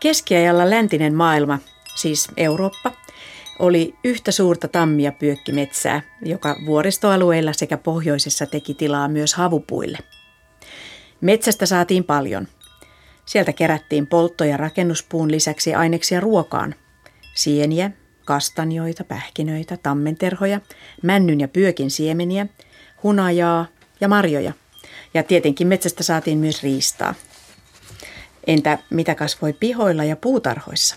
[0.00, 1.58] Keskiajalla läntinen maailma,
[1.94, 2.92] siis Eurooppa,
[3.58, 9.98] oli yhtä suurta tammia pyökkimetsää, joka vuoristoalueilla sekä pohjoisessa teki tilaa myös havupuille.
[11.20, 12.48] Metsästä saatiin paljon.
[13.26, 16.74] Sieltä kerättiin poltto- ja rakennuspuun lisäksi aineksia ruokaan.
[17.34, 17.90] Sieniä,
[18.24, 20.60] kastanjoita, pähkinöitä, tammenterhoja,
[21.02, 22.46] männyn ja pyökin siemeniä,
[23.02, 23.66] hunajaa
[24.00, 24.52] ja marjoja.
[25.14, 27.14] Ja tietenkin metsästä saatiin myös riistaa.
[28.46, 30.96] Entä mitä kasvoi pihoilla ja puutarhoissa?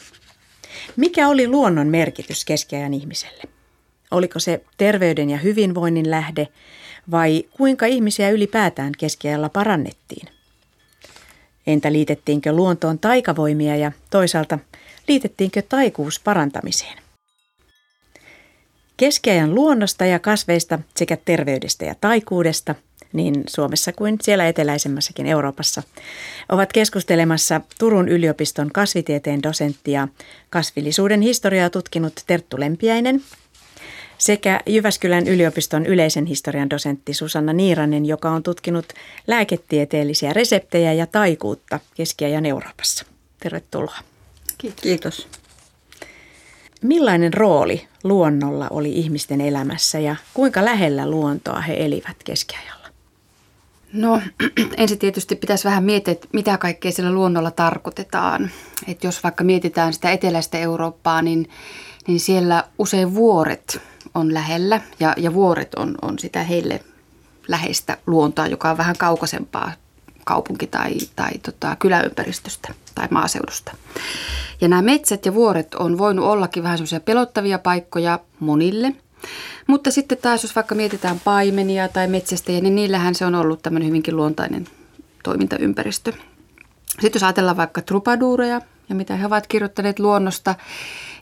[0.96, 3.44] Mikä oli luonnon merkitys keskiajan ihmiselle?
[4.12, 6.48] Oliko se terveyden ja hyvinvoinnin lähde
[7.12, 10.28] vai kuinka ihmisiä ylipäätään keskiajalla parannettiin?
[11.68, 14.60] Entä liitettiinkö luontoon taikavoimia ja toisaalta
[15.08, 16.98] liitettiinkö taikuus parantamiseen?
[18.98, 22.76] Keskiajan luonnosta ja kasveista sekä terveydestä ja taikuudesta,
[23.14, 25.84] niin Suomessa kuin siellä eteläisemmässäkin Euroopassa,
[26.50, 30.08] ovat keskustelemassa Turun yliopiston kasvitieteen dosentti ja
[30.50, 33.24] kasvillisuuden historiaa tutkinut Terttu Lempiäinen
[34.18, 38.86] sekä Jyväskylän yliopiston yleisen historian dosentti Susanna Niiranen, joka on tutkinut
[39.28, 43.06] lääketieteellisiä reseptejä ja taikuutta keskiajan Euroopassa.
[43.40, 43.98] Tervetuloa.
[44.58, 44.82] Kiitos.
[44.82, 45.28] Kiitos.
[46.82, 52.83] Millainen rooli luonnolla oli ihmisten elämässä ja kuinka lähellä luontoa he elivät keskiajalla?
[53.94, 54.22] No
[54.78, 58.52] ensin tietysti pitäisi vähän miettiä, että mitä kaikkea sillä luonnolla tarkoitetaan.
[58.88, 61.50] Että jos vaikka mietitään sitä eteläistä Eurooppaa, niin,
[62.08, 63.82] niin siellä usein vuoret
[64.16, 66.80] on lähellä ja, ja vuoret on, on sitä heille
[67.48, 69.72] läheistä luontoa, joka on vähän kaukaisempaa
[70.26, 73.72] kaupunki- tai, tai tota, kyläympäristöstä tai maaseudusta.
[74.62, 78.96] Ja nämä metsät ja vuoret on voinut ollakin vähän semmoisia pelottavia paikkoja monille.
[79.68, 83.88] Mutta sitten taas, jos vaikka mietitään paimenia tai metsästäjiä, niin niillähän se on ollut tämmöinen
[83.88, 84.68] hyvinkin luontainen
[85.24, 86.14] toimintaympäristö.
[86.90, 90.56] Sitten jos ajatellaan vaikka trupaduureja ja mitä he ovat kirjoittaneet luonnosta,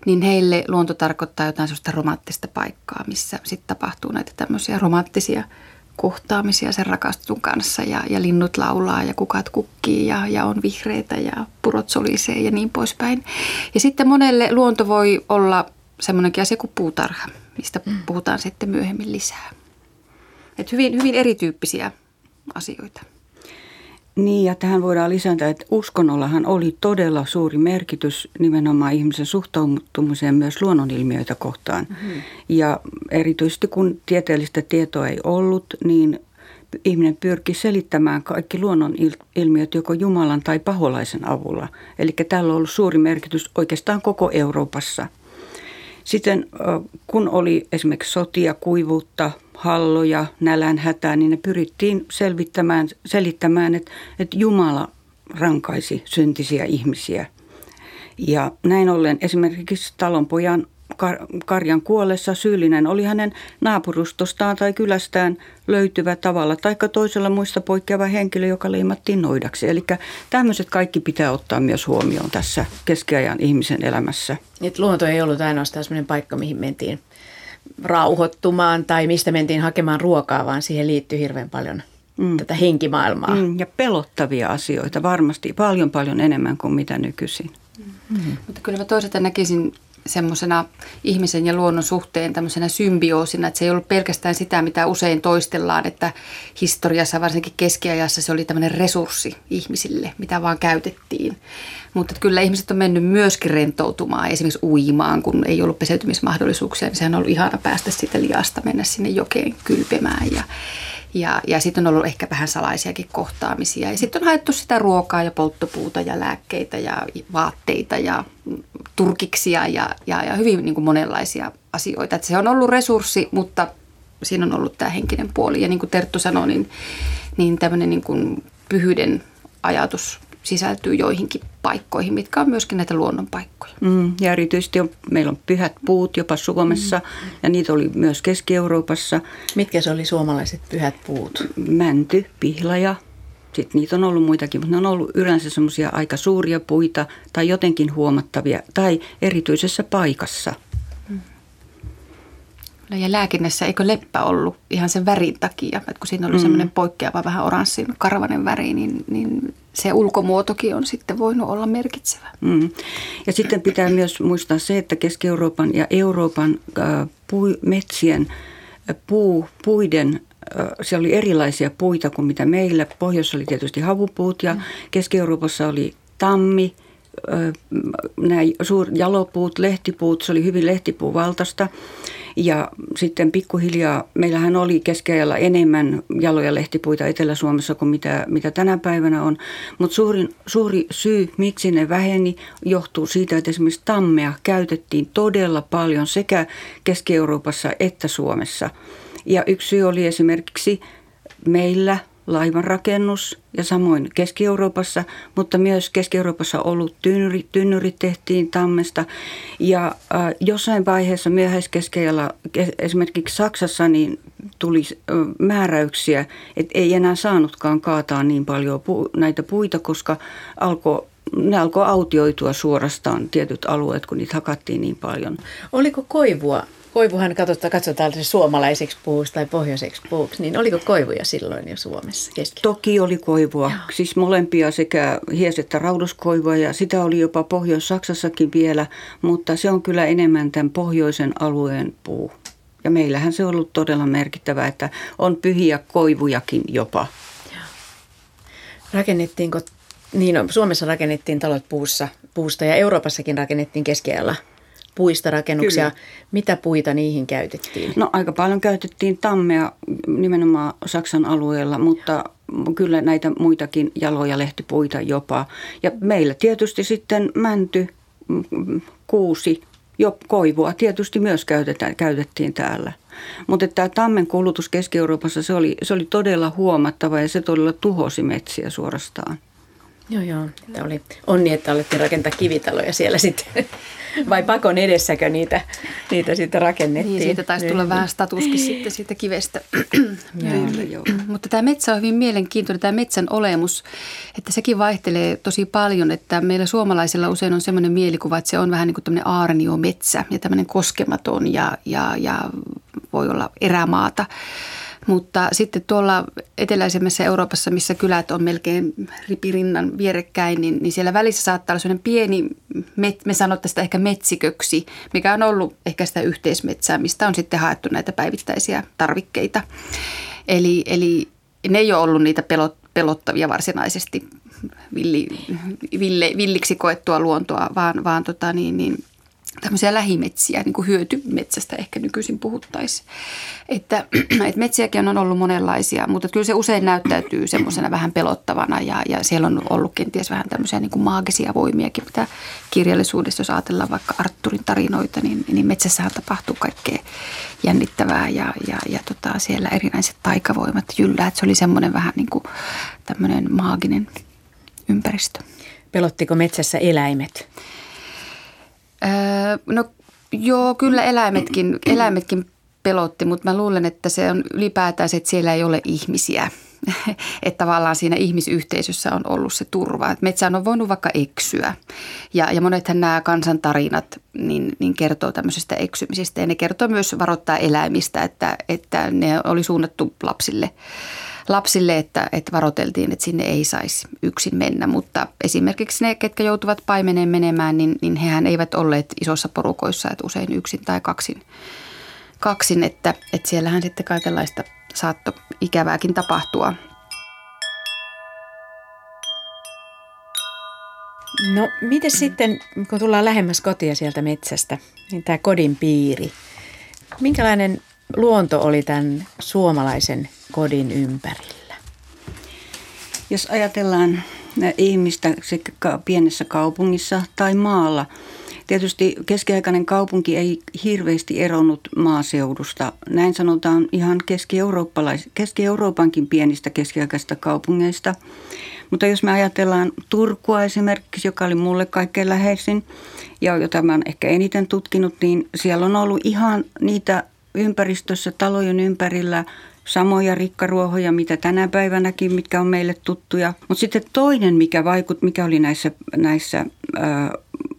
[0.06, 5.44] niin heille luonto tarkoittaa jotain sellaista romanttista paikkaa, missä sitten tapahtuu näitä tämmöisiä romanttisia
[5.96, 11.16] kohtaamisia sen rakastetun kanssa ja, ja linnut laulaa ja kukat kukkii ja, ja on vihreitä
[11.16, 13.26] ja purot solisee ja niin poispäin.
[13.74, 15.66] Ja sitten monelle luonto voi olla
[16.00, 17.98] semmoinenkin asia kuin puutarha, mistä mm.
[18.06, 19.50] puhutaan sitten myöhemmin lisää.
[20.58, 21.92] Et hyvin, hyvin erityyppisiä
[22.56, 23.02] asioita.
[24.16, 30.62] Niin, ja tähän voidaan lisätä, että uskonnollahan oli todella suuri merkitys nimenomaan ihmisen suhtautumiseen myös
[30.62, 31.88] luonnonilmiöitä kohtaan.
[31.90, 32.22] Mm-hmm.
[32.50, 32.80] Ja
[33.12, 36.20] erityisesti kun tieteellistä tietoa ei ollut, niin
[36.86, 41.68] ihminen pyrki selittämään kaikki luonnonilmiöt joko Jumalan tai paholaisen avulla.
[42.00, 45.08] Eli tällä on ollut suuri merkitys oikeastaan koko Euroopassa.
[46.12, 46.46] Sitten
[47.08, 54.92] kun oli esimerkiksi sotia, kuivuutta, halloja, nälänhätää, niin ne pyrittiin selvittämään, selittämään, että, että Jumala
[55.40, 57.26] rankaisi syntisiä ihmisiä.
[58.18, 60.68] Ja näin ollen esimerkiksi talonpojan
[61.46, 65.38] karjan kuollessa syyllinen oli hänen naapurustostaan tai kylästään
[65.68, 69.70] löytyvä tavalla tai toisella muista poikkeava henkilö, joka leimattiin noidaksi.
[69.70, 69.84] Eli
[70.30, 74.38] tämmöiset kaikki pitää ottaa myös huomioon tässä keskiajan ihmisen elämässä.
[74.62, 77.00] Et luonto ei ollut ainoastaan sellainen paikka, mihin mentiin
[77.84, 81.84] rauhoittumaan tai mistä mentiin hakemaan ruokaa, vaan siihen liittyy hirveän paljon
[82.18, 82.38] mm.
[82.38, 83.36] tätä henkimaailmaa.
[83.36, 87.52] Mm, ja pelottavia asioita varmasti paljon paljon enemmän kuin mitä nykyisin.
[88.10, 88.38] Mm.
[88.48, 89.74] Mutta kyllä mä toisaalta näkisin
[90.06, 90.66] semmoisena
[91.04, 95.88] ihmisen ja luonnon suhteen tämmöisenä symbioosina, että se ei ollut pelkästään sitä, mitä usein toistellaan,
[95.88, 96.14] että
[96.62, 101.38] historiassa, varsinkin keskiajassa, se oli tämmöinen resurssi ihmisille, mitä vaan käytettiin.
[101.94, 107.16] Mutta kyllä ihmiset on mennyt myöskin rentoutumaan, esimerkiksi uimaan, kun ei ollut peseytymismahdollisuuksia, niin sehän
[107.16, 110.44] on ollut ihana päästä siitä liasta, mennä sinne jokeen kylpemään ja
[111.14, 113.92] ja, ja sitten on ollut ehkä vähän salaisiakin kohtaamisia.
[113.92, 118.24] Ja sitten on haettu sitä ruokaa ja polttopuuta ja lääkkeitä ja vaatteita ja
[118.96, 122.16] turkiksia ja, ja, ja hyvin niin kuin monenlaisia asioita.
[122.16, 123.68] Että se on ollut resurssi, mutta
[124.24, 125.62] siinä on ollut tämä henkinen puoli.
[125.62, 126.70] Ja niin kuin Terttu sanoi, niin,
[127.38, 129.24] niin tämmöinen niin kuin pyhyyden
[129.64, 133.74] ajatus sisältyy joihinkin paikkoihin, mitkä on myöskin näitä luonnonpaikkoja.
[133.82, 137.30] Mm, ja erityisesti on, meillä on pyhät puut jopa Suomessa mm.
[137.44, 139.22] ja niitä oli myös Keski-Euroopassa.
[139.56, 141.48] Mitkä se oli suomalaiset pyhät puut?
[141.68, 142.96] Mänty, pihlaja,
[143.54, 147.48] sitten niitä on ollut muitakin, mutta ne on ollut yleensä semmoisia aika suuria puita tai
[147.48, 150.54] jotenkin huomattavia tai erityisessä paikassa–
[152.98, 156.42] ja lääkinnässä eikö leppä ollut ihan sen värin takia, että kun siinä oli mm.
[156.42, 162.30] semmoinen poikkeava vähän oranssin karvanen väri, niin, niin se ulkomuotokin on sitten voinut olla merkitsevä.
[162.42, 162.70] Mm.
[163.28, 168.28] Ja sitten pitää myös muistaa se, että Keski-Euroopan ja Euroopan äh, puu, metsien
[168.90, 170.22] äh, puu, puiden
[170.60, 172.88] äh, siellä oli erilaisia puita kuin mitä meillä.
[173.00, 174.62] Pohjoissa oli tietysti havupuut ja mm.
[174.92, 176.76] Keski-Euroopassa oli tammi,
[178.18, 181.68] nämä suur, jalopuut, lehtipuut, se oli hyvin lehtipuuvaltaista.
[182.36, 189.24] Ja sitten pikkuhiljaa, meillähän oli keskeajalla enemmän jaloja lehtipuita Etelä-Suomessa kuin mitä, mitä tänä päivänä
[189.24, 189.38] on.
[189.78, 189.96] Mutta
[190.46, 192.36] suuri syy, miksi ne väheni,
[192.66, 196.46] johtuu siitä, että esimerkiksi tammea käytettiin todella paljon sekä
[196.84, 198.70] Keski-Euroopassa että Suomessa.
[199.26, 200.80] Ja yksi syy oli esimerkiksi
[201.46, 205.04] meillä– laivanrakennus ja samoin Keski-Euroopassa,
[205.36, 209.06] mutta myös Keski-Euroopassa ollut tynnyrit, tynnyrit tehtiin tammesta.
[209.60, 212.30] Ja äh, jossain vaiheessa myöhäiskeskeijällä,
[212.80, 214.20] esimerkiksi Saksassa, niin
[214.60, 216.26] tuli äh, määräyksiä,
[216.58, 220.18] että ei enää saanutkaan kaataa niin paljon pu- näitä puita, koska
[220.60, 225.38] alkoi ne alkoi autioitua suorastaan tietyt alueet, kun niitä hakattiin niin paljon.
[225.72, 231.70] Oliko koivua koivuhan katsotaan, katsotaan se suomalaiseksi puuksi tai pohjoiseksi puuksi, niin oliko koivuja silloin
[231.70, 232.62] jo Suomessa keskellä?
[232.62, 233.80] Toki oli koivua, Joo.
[233.94, 238.86] siis molempia sekä hies- että rauduskoivua ja sitä oli jopa Pohjois-Saksassakin vielä,
[239.22, 242.32] mutta se on kyllä enemmän tämän pohjoisen alueen puu.
[242.84, 244.90] Ja meillähän se on ollut todella merkittävää, että
[245.20, 247.08] on pyhiä koivujakin jopa.
[247.52, 247.64] Joo.
[248.94, 249.60] Rakennettiinko,
[250.14, 254.36] niin no, Suomessa rakennettiin talot puussa, puusta ja Euroopassakin rakennettiin keskiajalla
[254.96, 255.92] puista rakennuksia.
[255.92, 256.04] Kyllä.
[256.32, 257.94] Mitä puita niihin käytettiin?
[257.96, 259.72] No aika paljon käytettiin tammea
[260.08, 262.24] nimenomaan Saksan alueella, mutta
[262.76, 265.46] kyllä näitä muitakin jaloja lehtipuita jopa.
[265.84, 267.88] Ja meillä tietysti sitten mänty,
[269.08, 269.62] kuusi,
[269.98, 272.92] jo koivua tietysti myös käytetään, käytettiin täällä.
[273.48, 278.24] Mutta tämä tammen kulutus Keski-Euroopassa, se oli, se oli todella huomattava ja se todella tuhosi
[278.24, 279.38] metsiä suorastaan.
[280.12, 280.50] Joo, joo.
[280.74, 283.46] Tämä oli onni, että alettiin rakentaa kivitaloja siellä sitten.
[284.30, 285.62] Vai pakon edessäkö niitä,
[286.12, 287.16] niitä sitten rakennettiin?
[287.16, 287.90] Niin, siitä taisi tulla niin.
[287.90, 289.62] vähän statuskin sitten siitä kivestä.
[290.44, 291.04] joo, joo.
[291.28, 293.84] Mutta tämä metsä on hyvin mielenkiintoinen, tämä metsän olemus,
[294.38, 298.72] että sekin vaihtelee tosi paljon, että meillä suomalaisilla usein on semmoinen mielikuva, että se on
[298.72, 302.40] vähän niin kuin tämmöinen aarniometsä ja tämmöinen koskematon ja, ja, ja
[303.14, 304.26] voi olla erämaata.
[305.08, 306.26] Mutta sitten tuolla
[306.58, 308.94] eteläisemmässä Euroopassa, missä kylät on melkein
[309.30, 312.48] ripirinnan vierekkäin, niin, niin siellä välissä saattaa olla sellainen pieni,
[312.96, 317.60] met, me sanotaan sitä ehkä metsiköksi, mikä on ollut ehkä sitä yhteismetsää, mistä on sitten
[317.60, 319.62] haettu näitä päivittäisiä tarvikkeita.
[320.48, 321.28] Eli, eli
[321.70, 324.28] ne ei ole ollut niitä pelot, pelottavia varsinaisesti
[324.96, 325.28] villi,
[326.00, 329.04] ville, villiksi koettua luontoa, vaan, vaan tota niin, niin
[329.62, 333.08] tämmöisiä lähimetsiä, niin kuin hyötymetsästä ehkä nykyisin puhuttaisiin.
[333.70, 334.06] Että,
[334.48, 339.24] että metsiäkin on ollut monenlaisia, mutta kyllä se usein näyttäytyy semmoisena vähän pelottavana ja, ja
[339.24, 342.28] siellä on ollut kenties vähän tämmöisiä niin kuin maagisia voimiakin, mitä
[342.72, 346.98] kirjallisuudessa, jos ajatellaan vaikka Arturin tarinoita, niin, niin metsässähän tapahtuu kaikkea
[347.64, 351.28] jännittävää ja, ja, ja tota, siellä erinäiset taikavoimat jyllää.
[351.28, 352.44] Että se oli semmoinen vähän niin kuin
[353.06, 354.08] tämmöinen maaginen
[354.90, 355.40] ympäristö.
[355.92, 357.48] Pelottiko metsässä eläimet?
[359.04, 359.86] Öö, no
[360.32, 362.46] joo, kyllä eläimetkin, eläimetkin
[362.84, 366.52] pelotti, mutta mä luulen, että se on ylipäätään se, että siellä ei ole ihmisiä.
[367.44, 370.12] että tavallaan siinä ihmisyhteisössä on ollut se turva.
[370.12, 371.74] Että metsään on voinut vaikka eksyä.
[372.34, 376.42] Ja, ja monethan nämä kansantarinat niin, niin kertoo tämmöisestä eksymisestä.
[376.42, 380.70] Ja ne kertoo myös varoittaa eläimistä, että, että ne oli suunnattu lapsille
[381.50, 384.88] lapsille, että, että varoteltiin, että sinne ei saisi yksin mennä.
[384.88, 390.26] Mutta esimerkiksi ne, ketkä joutuvat paimeneen menemään, niin, niin hehän eivät olleet isossa porukoissa, että
[390.26, 391.42] usein yksin tai kaksin.
[392.40, 396.74] kaksin että, että siellähän sitten kaikenlaista saattoi ikävääkin tapahtua.
[401.56, 404.78] No miten sitten, kun tullaan lähemmäs kotia sieltä metsästä,
[405.12, 406.32] niin tämä kodin piiri.
[407.20, 407.82] Minkälainen
[408.16, 411.76] luonto oli tämän suomalaisen kodin ympärillä?
[413.30, 414.24] Jos ajatellaan
[414.78, 418.06] ihmistä sekä pienessä kaupungissa tai maalla,
[418.72, 422.94] Tietysti keskiaikainen kaupunki ei hirveästi eronnut maaseudusta.
[423.10, 424.18] Näin sanotaan ihan
[425.36, 428.16] Keski-Euroopankin pienistä keskiaikaisista kaupungeista.
[428.92, 432.84] Mutta jos me ajatellaan Turkua esimerkiksi, joka oli mulle kaikkein läheisin
[433.42, 437.24] ja jota mä olen ehkä eniten tutkinut, niin siellä on ollut ihan niitä
[437.56, 439.46] ympäristössä, talojen ympärillä
[439.86, 443.54] samoja rikkaruohoja, mitä tänä päivänäkin, mitkä on meille tuttuja.
[443.68, 446.66] Mutta sitten toinen, mikä, vaikut, mikä oli näissä, näissä
[447.00, 447.32] ää,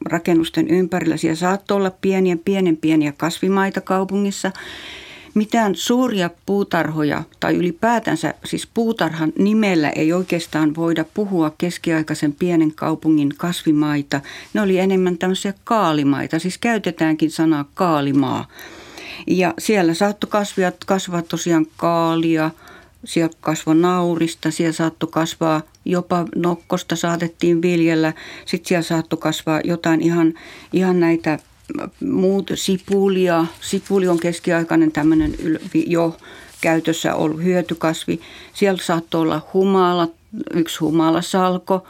[0.07, 4.53] rakennusten ympärillä, siellä saattoi olla pieniä, pienen pieniä kasvimaita kaupungissa.
[5.35, 13.35] Mitään suuria puutarhoja tai ylipäätänsä, siis puutarhan nimellä ei oikeastaan voida puhua keskiaikaisen pienen kaupungin
[13.37, 14.21] kasvimaita.
[14.55, 18.47] Ne oli enemmän tämmöisiä kaalimaita, siis käytetäänkin sanaa kaalimaa.
[19.27, 22.51] Ja siellä saattoi kasvia, kasvaa tosiaan kaalia,
[23.05, 28.13] siellä kasvoi naurista, siellä saattoi kasvaa jopa nokkosta saatettiin viljellä.
[28.47, 30.35] Sitten siellä saattoi kasvaa jotain ihan,
[30.73, 31.39] ihan näitä
[32.01, 33.47] muut sipulia.
[33.61, 35.35] Sipuli on keskiaikainen tämmöinen
[35.87, 36.17] jo
[36.61, 38.21] käytössä ollut hyötykasvi.
[38.55, 40.09] Siellä saattoi olla humala,
[40.55, 41.87] yksi humalasalko.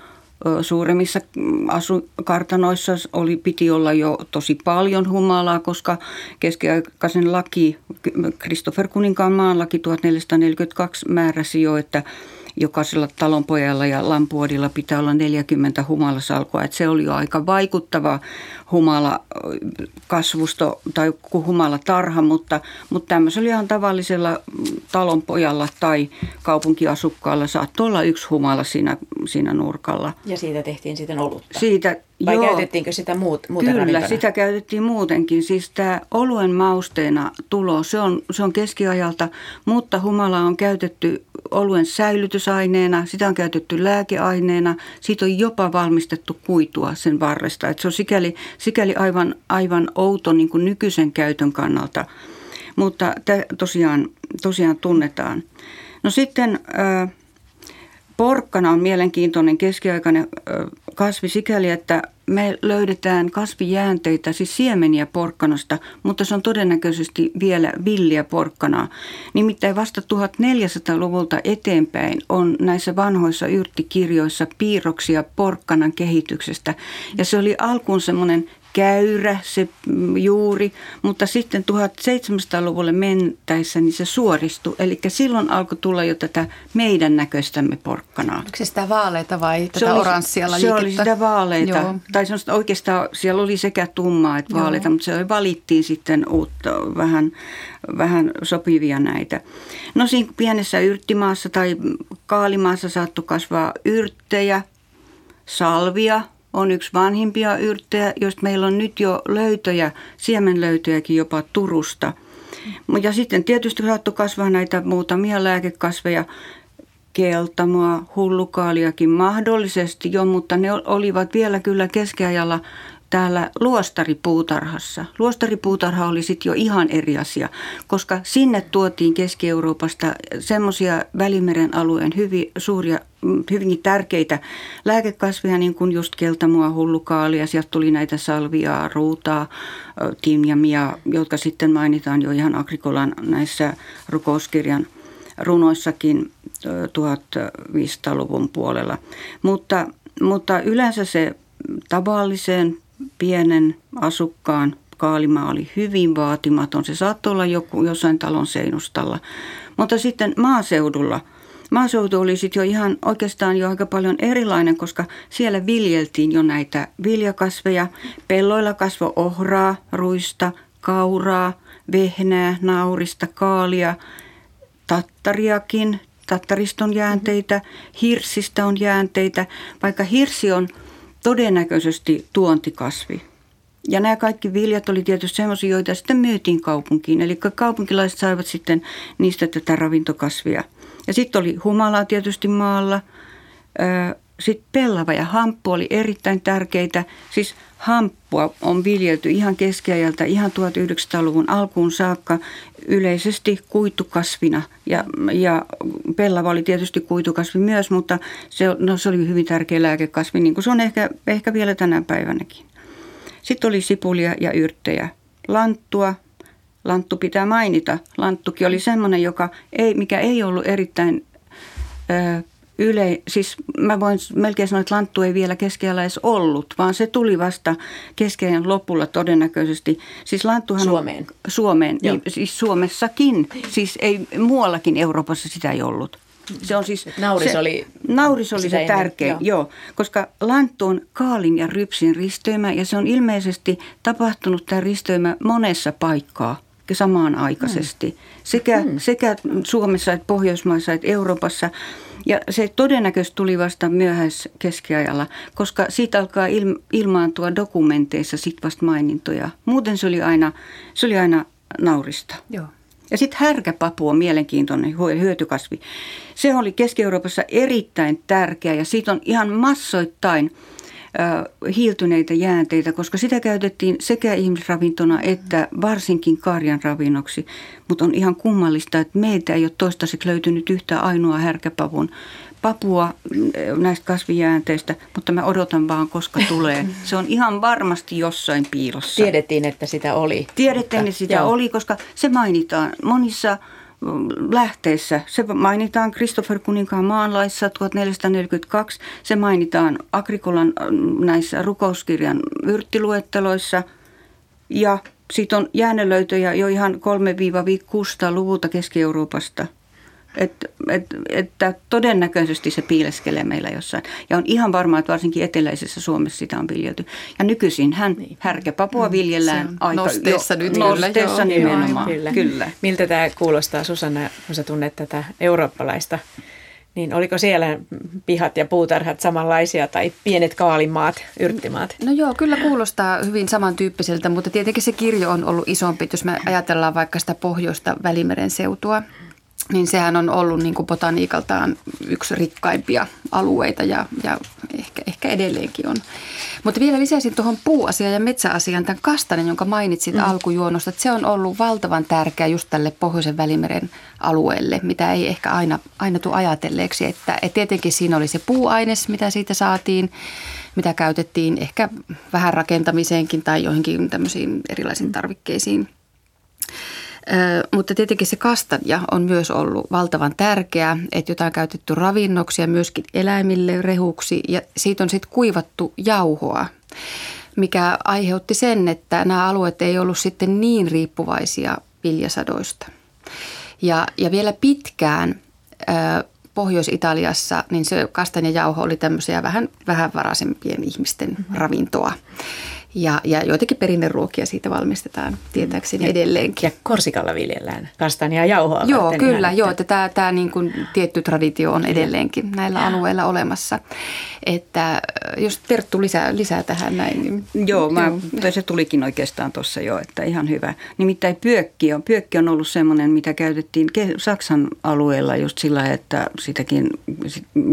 [0.63, 1.21] Suuremmissa
[1.69, 5.99] asukartanoissa oli, piti olla jo tosi paljon humalaa, koska
[6.41, 7.79] keskiaikaisen laki,
[8.43, 12.03] Christopher Kuninkaan maanlaki 1442 määräsi jo, että
[12.57, 16.63] jokaisella talonpojalla ja lampuodilla pitää olla 40 humalasalkoa.
[16.71, 18.21] Se oli jo aika vaikuttava
[18.73, 19.21] humala
[20.07, 24.41] kasvusto tai humala tarha, mutta, mutta tämmöisellä ihan tavallisella
[24.93, 26.09] talonpojalla tai
[26.43, 30.13] kaupunkiasukkaalla saattoi olla yksi humala siinä, siinä nurkalla.
[30.27, 31.59] Ja siitä tehtiin sitten olutta?
[31.59, 34.09] Siitä, Vai joo, käytettiinkö sitä muut, muuten Kyllä, ravintona?
[34.09, 35.43] sitä käytettiin muutenkin.
[35.43, 39.29] Siis tämä oluen mausteena tulo, se on, se on keskiajalta,
[39.65, 46.95] mutta humala on käytetty oluen säilytysaineena, sitä on käytetty lääkeaineena, siitä on jopa valmistettu kuitua
[46.95, 47.69] sen varresta.
[47.69, 52.05] Et se on sikäli, sikäli aivan, aivan outo niin kuin nykyisen käytön kannalta,
[52.77, 53.15] mutta
[53.59, 54.09] tosiaan,
[54.43, 55.43] tosiaan tunnetaan.
[56.03, 57.13] No sitten äh,
[58.17, 60.29] porkkana on mielenkiintoinen keskiaikainen
[60.95, 68.25] kasvi sikäli, että me löydetään kasvijäänteitä, siis siemeniä porkkanasta, mutta se on todennäköisesti vielä villiä
[68.25, 68.89] porkkanaa.
[69.35, 76.75] Nimittäin vasta 1400-luvulta eteenpäin on näissä vanhoissa yrttikirjoissa piirroksia porkkanan kehityksestä.
[77.19, 79.69] Ja se oli alkuun semmoinen käyrä se
[80.17, 84.75] juuri, mutta sitten 1700-luvulle mentäessä niin se suoristui.
[84.79, 88.39] Eli silloin alkoi tulla jo tätä meidän näköistämme porkkanaa.
[88.39, 90.77] Onko se sitä vaaleita vai tätä se oli, oranssia lajiketta?
[90.77, 91.79] Se oli sitä vaaleita.
[91.79, 91.95] Joo.
[92.13, 94.93] Tai oikeastaan siellä oli sekä tummaa että vaaleita, Joo.
[94.93, 97.33] mutta se valittiin sitten uutta, vähän,
[97.99, 99.41] vähän sopivia näitä.
[99.95, 101.77] No siinä pienessä yrttimaassa tai
[102.27, 104.63] kaalimaassa saattoi kasvaa yrttejä,
[105.47, 106.21] salvia–
[106.53, 112.13] on yksi vanhimpia yrttejä, joista meillä on nyt jo löytöjä, siemenlöytöjäkin jopa Turusta.
[113.03, 116.25] Ja sitten tietysti saattoi kasvaa näitä muutamia lääkekasveja,
[117.13, 122.61] keltamoa, hullukaaliakin mahdollisesti jo, mutta ne olivat vielä kyllä keskiajalla
[123.13, 125.05] täällä luostaripuutarhassa.
[125.19, 127.49] Luostaripuutarha oli sitten jo ihan eri asia,
[127.87, 132.99] koska sinne tuotiin Keski-Euroopasta semmoisia Välimeren alueen hyvin suuria,
[133.51, 134.39] hyvinkin tärkeitä
[134.85, 137.47] lääkekasveja, niin kuin just keltamua, hullukaalia.
[137.47, 139.49] Sieltä tuli näitä salviaa, ruutaa,
[140.23, 143.75] timjamia, jotka sitten mainitaan jo ihan Agrikolan näissä
[144.09, 144.87] rukouskirjan
[145.39, 146.31] runoissakin
[146.67, 148.99] 1500-luvun puolella.
[149.43, 149.87] Mutta,
[150.21, 151.35] mutta yleensä se
[151.89, 152.77] tavalliseen
[153.19, 156.85] pienen asukkaan kaalimaa oli hyvin vaatimaton.
[156.85, 159.19] Se saattoi olla joku, jossain talon seinustalla.
[159.77, 161.21] Mutta sitten maaseudulla,
[161.71, 166.89] maaseutu oli sitten jo ihan oikeastaan jo aika paljon erilainen, koska siellä viljeltiin jo näitä
[167.03, 167.87] viljakasveja.
[168.29, 171.53] Pelloilla kasvo ohraa, ruista, kauraa,
[171.93, 173.95] vehnää, naurista, kaalia,
[174.87, 177.61] tattariakin, tattariston jäänteitä,
[178.03, 179.47] hirsistä on jäänteitä,
[179.83, 180.69] vaikka hirsi on–
[181.23, 183.23] todennäköisesti tuontikasvi.
[183.89, 187.21] Ja nämä kaikki viljat oli tietysti sellaisia, joita sitten myytiin kaupunkiin.
[187.21, 188.83] Eli kaupunkilaiset saivat sitten
[189.19, 190.65] niistä tätä ravintokasvia.
[191.07, 193.01] Ja sitten oli humalaa tietysti maalla.
[194.41, 197.05] Sitten pellava ja hamppu oli erittäin tärkeitä.
[197.31, 202.39] Siis hamppua on viljelty ihan keskiajalta, ihan 1900-luvun alkuun saakka
[202.87, 204.63] yleisesti kuitukasvina.
[204.87, 205.65] Ja, ja
[206.17, 208.19] pellava oli tietysti kuitukasvi myös, mutta
[208.51, 212.03] se, no, se oli hyvin tärkeä lääkekasvi, niin kuin se on ehkä, ehkä vielä tänä
[212.03, 212.67] päivänäkin.
[213.43, 215.09] Sitten oli sipulia ja yrttejä.
[215.49, 216.15] Lanttua,
[216.85, 217.99] lanttu pitää mainita.
[218.19, 221.27] Lanttukin oli semmoinen, joka ei, mikä ei ollut erittäin
[222.11, 222.43] ö,
[222.83, 227.07] yle, siis mä voin melkein sanoa, että lanttu ei vielä keskellä edes ollut, vaan se
[227.07, 227.77] tuli vasta
[228.17, 229.99] keskeinen lopulla todennäköisesti.
[230.25, 231.27] Siis lanttuhan Suomeen.
[231.31, 236.19] On, Suomeen, niin, siis Suomessakin, siis ei muuallakin Euroopassa sitä ei ollut.
[236.63, 239.39] Se on siis, nauris se, oli, nauris oli se tärkein, joo.
[239.41, 239.69] joo.
[239.95, 245.93] koska lanttu on kaalin ja rypsin risteymä ja se on ilmeisesti tapahtunut tämä risteymä monessa
[245.93, 246.61] paikkaa
[246.93, 248.09] samanaikaisesti.
[248.09, 248.19] Hmm.
[248.45, 248.99] Sekä, hmm.
[248.99, 251.71] sekä Suomessa että Pohjoismaissa että Euroopassa.
[252.27, 256.47] Ja se todennäköisesti tuli vasta myöhäiskeskiajalla, koska siitä alkaa
[256.93, 259.51] ilmaantua dokumenteissa sit vasta mainintoja.
[259.65, 260.53] Muuten se oli aina,
[260.95, 261.45] se oli aina
[261.81, 262.35] naurista.
[262.51, 262.67] Joo.
[263.11, 265.81] Ja sitten härkäpapu on mielenkiintoinen hyötykasvi.
[266.35, 270.53] Se oli Keski-Euroopassa erittäin tärkeä ja siitä on ihan massoittain
[271.77, 277.47] hiiltyneitä jäänteitä, koska sitä käytettiin sekä ihmisravintona että varsinkin karjan ravinnoksi.
[277.89, 282.11] Mutta on ihan kummallista, että meiltä ei ole toistaiseksi löytynyt yhtä ainoa härkäpavun
[282.63, 283.15] papua
[283.77, 286.87] näistä kasvijäänteistä, mutta mä odotan vaan, koska tulee.
[287.05, 289.23] Se on ihan varmasti jossain piilossa.
[289.23, 290.47] Tiedettiin, että sitä oli.
[290.55, 291.51] Tiedettiin, että sitä Joo.
[291.51, 293.59] oli, koska se mainitaan monissa
[294.51, 295.21] lähteessä.
[295.27, 299.01] Se mainitaan Christopher Kuninkaan maanlaissa 1442.
[299.23, 303.83] Se mainitaan Agrikolan mm, näissä rukouskirjan yrttiluetteloissa.
[304.69, 304.99] Ja
[305.33, 309.67] siitä on jäänelöitöjä jo ihan 3-600-luvulta Keski-Euroopasta–
[310.37, 310.53] et,
[310.91, 314.03] et, että todennäköisesti se piileskelee meillä jossain.
[314.31, 317.07] Ja on ihan varmaa, että varsinkin eteläisessä Suomessa sitä on viljelty.
[317.39, 318.37] Ja nykyisin hän niin.
[318.41, 320.77] härkäpapua mm, viljellään aika nosteessa nyt.
[320.77, 322.09] Nosteessa kyllä, nimenomaan.
[322.09, 322.33] Joo, kyllä.
[322.33, 322.71] kyllä.
[322.83, 326.19] Miltä tämä kuulostaa, Susanna, kun sä tunnet tätä eurooppalaista
[326.95, 327.79] niin oliko siellä
[328.27, 331.97] pihat ja puutarhat samanlaisia tai pienet kaalimaat, yrttimaat?
[332.05, 336.37] No joo, kyllä kuulostaa hyvin samantyyppiseltä, mutta tietenkin se kirjo on ollut isompi, jos me
[336.47, 339.03] ajatellaan vaikka sitä pohjoista Välimeren seutua,
[339.73, 341.77] niin sehän on ollut niin kuin botaniikaltaan
[342.07, 344.39] yksi rikkaimpia alueita ja, ja
[344.79, 345.97] ehkä, ehkä edelleenkin on.
[346.65, 350.25] Mutta vielä lisäisin tuohon puuasiaan ja metsäasiaan tämän kastanen, jonka mainitsit mm.
[350.25, 353.91] alkujuonosta, että se on ollut valtavan tärkeä just tälle Pohjoisen välimeren
[354.21, 357.05] alueelle, mitä ei ehkä aina, aina tule ajatelleeksi.
[357.05, 360.13] Että, että tietenkin siinä oli se puuaines, mitä siitä saatiin,
[360.77, 361.89] mitä käytettiin ehkä
[362.33, 365.89] vähän rakentamiseenkin tai joihinkin tämmöisiin erilaisiin tarvikkeisiin–
[367.75, 372.69] mutta tietenkin se kastanja on myös ollut valtavan tärkeä, että jota on käytetty ravinnoksi ja
[372.69, 376.67] myöskin eläimille rehuksi ja siitä on sitten kuivattu jauhoa,
[377.57, 382.87] mikä aiheutti sen, että nämä alueet ei ollut sitten niin riippuvaisia viljasadoista.
[383.83, 385.41] Ja, ja vielä pitkään
[386.55, 391.57] Pohjois-Italiassa, niin se kastanjajauho oli tämmöisiä vähän vähävaraisempien ihmisten mm-hmm.
[391.57, 392.13] ravintoa.
[392.95, 396.67] Ja, ja joitakin perinneruokia siitä valmistetaan tietääkseni ja, edelleenkin.
[396.67, 398.85] Ja Korsikalla viljellään kastania jauhoa.
[398.87, 399.49] Joo, kyllä.
[399.49, 402.87] Ihan, joo, että tämä, tämä niin kuin tietty traditio on edelleenkin näillä ja.
[402.87, 403.79] alueilla olemassa.
[404.47, 405.03] Että
[405.37, 407.23] jos Terttu lisää, lisää tähän näin.
[407.23, 408.13] Niin, joo, mä,
[408.51, 410.75] se tulikin oikeastaan tuossa jo, että ihan hyvä.
[410.99, 416.91] Nimittäin pyökki on, pyökki on ollut semmoinen, mitä käytettiin Saksan alueella just sillä, että sitäkin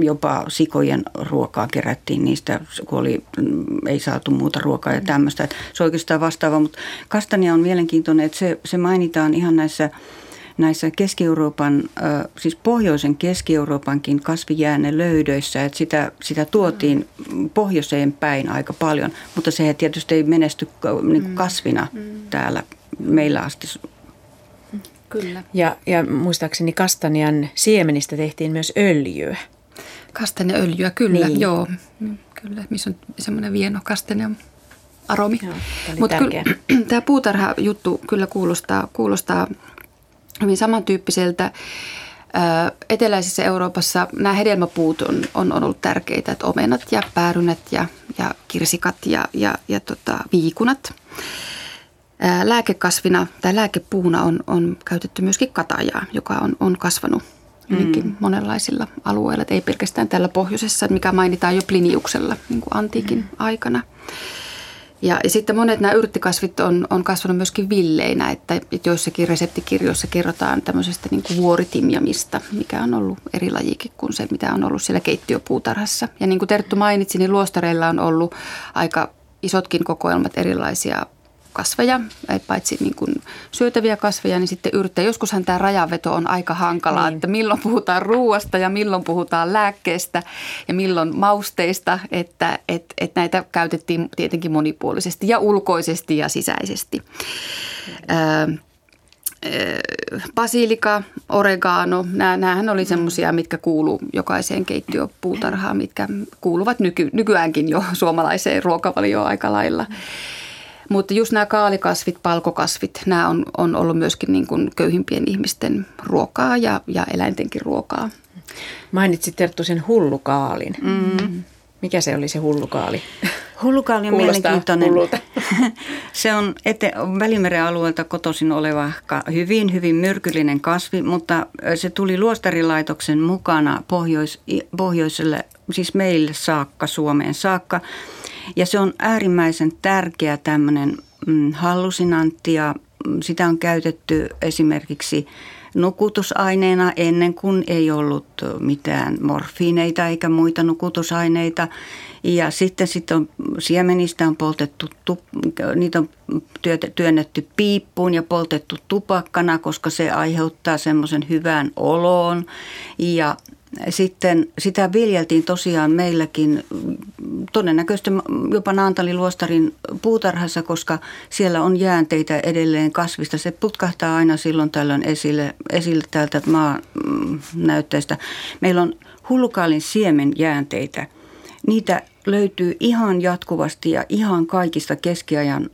[0.04, 3.24] jopa sikojen ruokaa kerättiin niistä, kun oli,
[3.88, 5.48] ei saatu muuta ruokaa ja tämmöistä.
[5.74, 9.90] Se on oikeastaan vastaava, mutta kastania on mielenkiintoinen, että se, se mainitaan ihan näissä
[10.58, 11.84] näissä Keski-Euroopan,
[12.40, 14.22] siis pohjoisen Keski-Euroopankin
[14.92, 17.08] löydöissä, että sitä, sitä tuotiin
[17.54, 20.68] pohjoiseen päin aika paljon, mutta se tietysti ei menesty
[21.02, 21.36] niin kuin mm.
[21.36, 22.02] kasvina mm.
[22.30, 22.64] täällä
[23.00, 23.68] meillä asti.
[25.10, 25.44] Kyllä.
[25.54, 29.38] Ja, ja muistaakseni kastanian siemenistä tehtiin myös öljyä.
[30.14, 31.40] Kastanjaöljyä, kyllä, niin.
[31.40, 31.68] joo.
[32.42, 34.30] Kyllä, missä on semmoinen vieno kastania
[35.10, 35.40] aromi.
[36.00, 36.16] Mutta
[36.88, 39.48] tämä puutarha-juttu kyllä kuulostaa, kuulostaa
[40.42, 41.52] hyvin samantyyppiseltä.
[42.90, 47.86] Eteläisessä Euroopassa nämä hedelmäpuut on, on, ollut tärkeitä, että omenat ja päärynät ja,
[48.18, 50.94] ja kirsikat ja, ja, ja tota, viikunat.
[52.44, 57.24] Lääkekasvina tai lääkepuuna on, on käytetty myöskin katajaa, joka on, on kasvanut
[57.70, 58.16] hyvinkin mm.
[58.20, 59.42] monenlaisilla alueilla.
[59.42, 63.28] Että ei pelkästään tällä pohjoisessa, mikä mainitaan jo Pliniuksella niin kuin antiikin mm.
[63.40, 63.82] aikana.
[65.02, 70.08] Ja, ja sitten monet nämä yrttikasvit on, on kasvanut myöskin villeinä, että, että joissakin reseptikirjoissa
[70.08, 74.82] kerrotaan tämmöisestä niin kuin vuoritimjamista, mikä on ollut eri lajikin kuin se, mitä on ollut
[74.82, 76.08] siellä keittiöpuutarhassa.
[76.20, 78.36] Ja niin kuin Terttu mainitsi, niin luostareilla on ollut
[78.74, 79.10] aika
[79.42, 81.06] isotkin kokoelmat erilaisia
[81.60, 82.00] kasveja,
[82.48, 85.08] paitsi niin kuin syötäviä kasveja, niin sitten yrttejä.
[85.08, 87.16] Joskushan tämä rajaveto on aika hankalaa, niin.
[87.16, 90.24] että milloin puhutaan ruuasta ja milloin puhutaan lääkkeestä
[90.68, 97.02] ja milloin mausteista, että et, et näitä käytettiin tietenkin monipuolisesti ja ulkoisesti ja sisäisesti.
[98.48, 98.58] Mm.
[100.36, 106.08] basilika, oregano, nämä, nämähän oli semmoisia, mitkä kuulu jokaiseen keittiöpuutarhaan, mitkä
[106.42, 109.86] kuuluvat nyky, nykyäänkin jo suomalaiseen ruokavalioon aika lailla.
[109.90, 109.96] Mm.
[110.90, 116.58] Mutta just nämä kaalikasvit, palkokasvit, nämä on, on ollut myöskin niin kuin köyhimpien ihmisten ruokaa
[116.58, 118.10] ja, ja eläintenkin ruokaa.
[118.92, 120.76] Mainitsit Terttu sen hullukaalin.
[120.82, 121.44] Mm.
[121.82, 123.02] Mikä se oli se hullukaali?
[123.64, 124.90] Hullukaali on mielenkiintoinen.
[126.14, 128.92] se on ete- Välimeren alueelta kotoisin oleva
[129.34, 134.42] hyvin, hyvin myrkyllinen kasvi, mutta se tuli luostarilaitoksen mukana pohjois-
[134.78, 137.82] pohjoiselle, siis meille saakka, Suomeen saakka.
[138.56, 142.76] Ja se on äärimmäisen tärkeä tämmöinen mm, hallusinantti ja
[143.08, 145.28] mm, sitä on käytetty esimerkiksi
[145.76, 148.26] nukutusaineena ennen kuin ei ollut
[148.60, 151.68] mitään morfiineita eikä muita nukutusaineita.
[152.24, 154.86] Ja sitten, sitten on, siemenistä on poltettu,
[155.76, 156.10] niitä on
[156.96, 162.46] työnnetty piippuun ja poltettu tupakkana, koska se aiheuttaa semmoisen hyvän oloon.
[162.98, 163.38] Ja
[163.90, 166.64] sitten sitä viljeltiin tosiaan meilläkin
[167.54, 168.12] todennäköisesti
[168.52, 173.38] jopa Naantalin luostarin puutarhassa, koska siellä on jäänteitä edelleen kasvista.
[173.38, 176.82] Se putkahtaa aina silloin tällöin esille, esille täältä maan
[177.56, 178.18] näytteestä.
[178.62, 178.94] Meillä on
[179.30, 181.08] hullukaalin siemen jäänteitä.
[181.68, 185.70] Niitä löytyy ihan jatkuvasti ja ihan kaikista keskiajan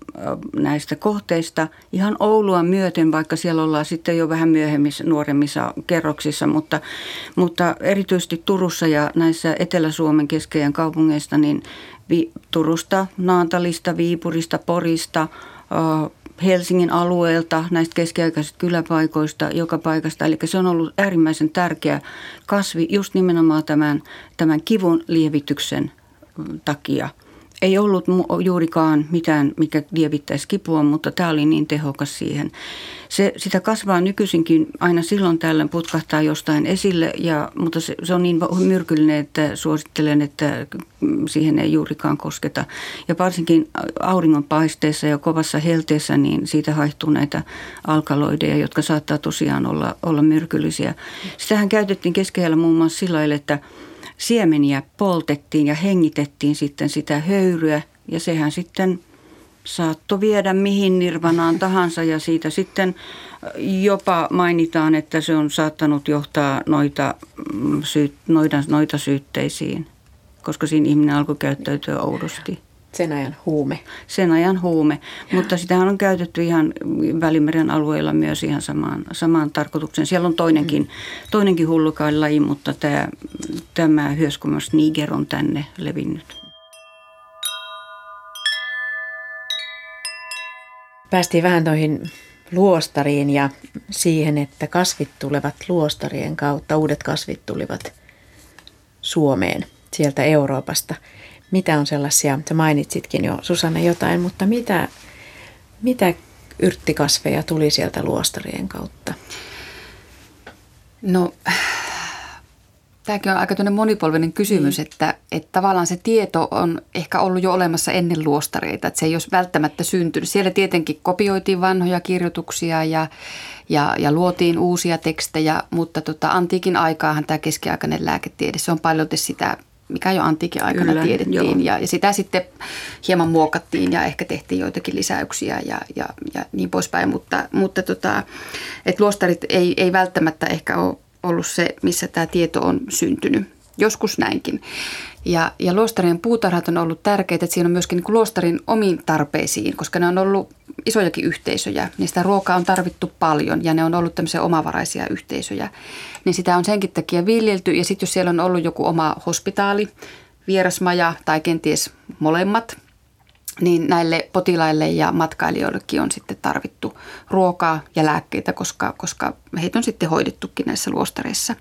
[0.56, 1.67] näistä kohteista.
[1.91, 6.82] Ihan Oulua myöten, vaikka siellä ollaan sitten jo vähän myöhemmissä, nuoremmissa kerroksissa, mutta,
[7.36, 11.63] mutta erityisesti Turussa ja näissä Etelä-Suomen keskiajan kaupungeista, niin
[12.52, 15.28] Turusta, Naantalista, Viipurista, Porista,
[16.43, 20.26] Helsingin alueelta, näistä keskiaikaisista kyläpaikoista, joka paikasta.
[20.26, 22.02] Eli se on ollut äärimmäisen tärkeä
[22.45, 24.04] kasvi just nimenomaan tämän,
[24.38, 25.91] tämän kivun lievityksen
[26.65, 27.10] takia.
[27.62, 28.06] Ei ollut
[28.44, 32.52] juurikaan mitään, mikä lievittäisi kipua, mutta tämä oli niin tehokas siihen.
[33.10, 38.24] Se, sitä kasvaa nykyisinkin aina silloin tällöin putkahtaa jostain esille, ja, mutta se, se on
[38.24, 40.68] niin myrkyllinen, että suosittelen, että
[41.30, 42.65] siihen ei juurikaan kosketa.
[43.08, 47.44] Ja varsinkin auringonpaisteessa ja kovassa helteessä, niin siitä haihtuu näitä
[47.88, 50.96] alkaloideja, jotka saattaa tosiaan olla, olla myrkyllisiä.
[51.38, 53.60] Sitähän käytettiin keskellä muun muassa sillä lailla, että–
[54.17, 57.82] siemeniä poltettiin ja hengitettiin sitten sitä höyryä.
[58.08, 58.99] Ja sehän sitten
[59.63, 62.04] saattoi viedä mihin nirvanaan tahansa.
[62.04, 62.95] Ja siitä sitten
[63.82, 67.15] jopa mainitaan, että se on saattanut johtaa noita,
[67.54, 67.82] mm,
[68.28, 69.88] noita, noita syytteisiin,
[70.43, 72.64] koska siinä ihminen alkoi käyttäytyä oudosti.
[72.95, 73.79] Sen ajan huume.
[74.08, 74.99] Sen ajan huume,
[75.31, 76.73] mutta sitähän on käytetty ihan
[77.21, 80.05] Välimeren alueella myös ihan samaan, samaan tarkoitukseen.
[80.05, 80.88] Siellä on toinenkin, mm.
[81.31, 83.08] toinenkin hullukaililaji, mutta tämä,
[83.73, 86.41] tämä hyöskumas niger on tänne levinnyt.
[91.10, 92.01] Päästiin vähän noihin
[92.51, 93.49] luostariin ja
[93.91, 97.93] siihen, että kasvit tulevat luostarien kautta, uudet kasvit tulivat
[99.01, 100.95] Suomeen sieltä Euroopasta–
[101.56, 104.88] mitä on sellaisia, sä mainitsitkin jo Susanne jotain, mutta mitä,
[105.82, 106.13] mitä
[106.60, 109.13] yrttikasveja tuli sieltä luostarien kautta?
[111.02, 111.34] No
[113.06, 114.82] Tämäkin on aika monipolvinen kysymys, mm.
[114.82, 119.15] että, että tavallaan se tieto on ehkä ollut jo olemassa ennen luostareita, että se ei
[119.15, 120.30] olisi välttämättä syntynyt.
[120.30, 123.08] Siellä tietenkin kopioitiin vanhoja kirjoituksia ja,
[123.70, 129.08] ja, ja luotiin uusia tekstejä, mutta tota, antiikin aikaahan tämä keskiaikainen lääketiede, se on paljon
[129.15, 131.65] sitä mikä jo antiikin aikana Kyllä, tiedettiin.
[131.65, 132.41] Ja, ja sitä sitten
[133.08, 137.10] hieman muokattiin ja ehkä tehtiin joitakin lisäyksiä ja, ja, ja niin poispäin.
[137.10, 138.24] Mutta, mutta tota,
[138.86, 143.55] et luostarit ei, ei välttämättä ehkä ole ollut se, missä tämä tieto on syntynyt.
[143.78, 144.62] Joskus näinkin.
[145.26, 149.76] Ja, ja luostarien puutarhat on ollut tärkeitä, että siinä on myöskin niin luostarin omiin tarpeisiin,
[149.76, 150.50] koska ne on ollut
[150.86, 151.90] isojakin yhteisöjä.
[151.98, 155.70] Niistä ruokaa on tarvittu paljon ja ne on ollut tämmöisiä omavaraisia yhteisöjä.
[156.26, 159.88] Niin sitä on senkin takia viljelty ja sitten jos siellä on ollut joku oma hospitaali,
[160.48, 162.78] vierasmaja tai kenties molemmat,
[163.62, 166.98] niin näille potilaille ja matkailijoillekin on sitten tarvittu
[167.30, 171.56] ruokaa ja lääkkeitä, koska, koska heitä on sitten hoidettukin näissä luostareissa.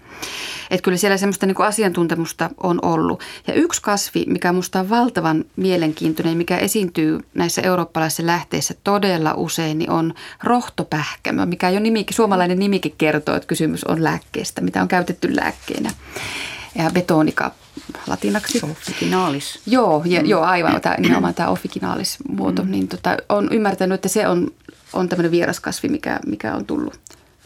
[0.70, 3.22] Et kyllä siellä semmoista niin asiantuntemusta on ollut.
[3.46, 9.78] Ja yksi kasvi, mikä minusta on valtavan mielenkiintoinen, mikä esiintyy näissä eurooppalaisissa lähteissä todella usein,
[9.78, 14.88] niin on rohtopähkämö, mikä jo nimikin, suomalainen nimikin kertoo, että kysymys on lääkkeestä, mitä on
[14.88, 15.90] käytetty lääkkeenä.
[16.78, 17.50] Ja betonika
[18.06, 18.60] latinaksi.
[18.62, 19.60] Officinaalis.
[19.66, 20.28] Joo, ja, mm.
[20.28, 22.62] joo aivan, tämä, nimenomaan tämä officinaalis muoto.
[22.62, 22.70] Mm.
[22.70, 24.50] Niin tota, on ymmärtänyt, että se on,
[24.92, 27.00] on tämmöinen vieraskasvi, mikä, mikä on tullut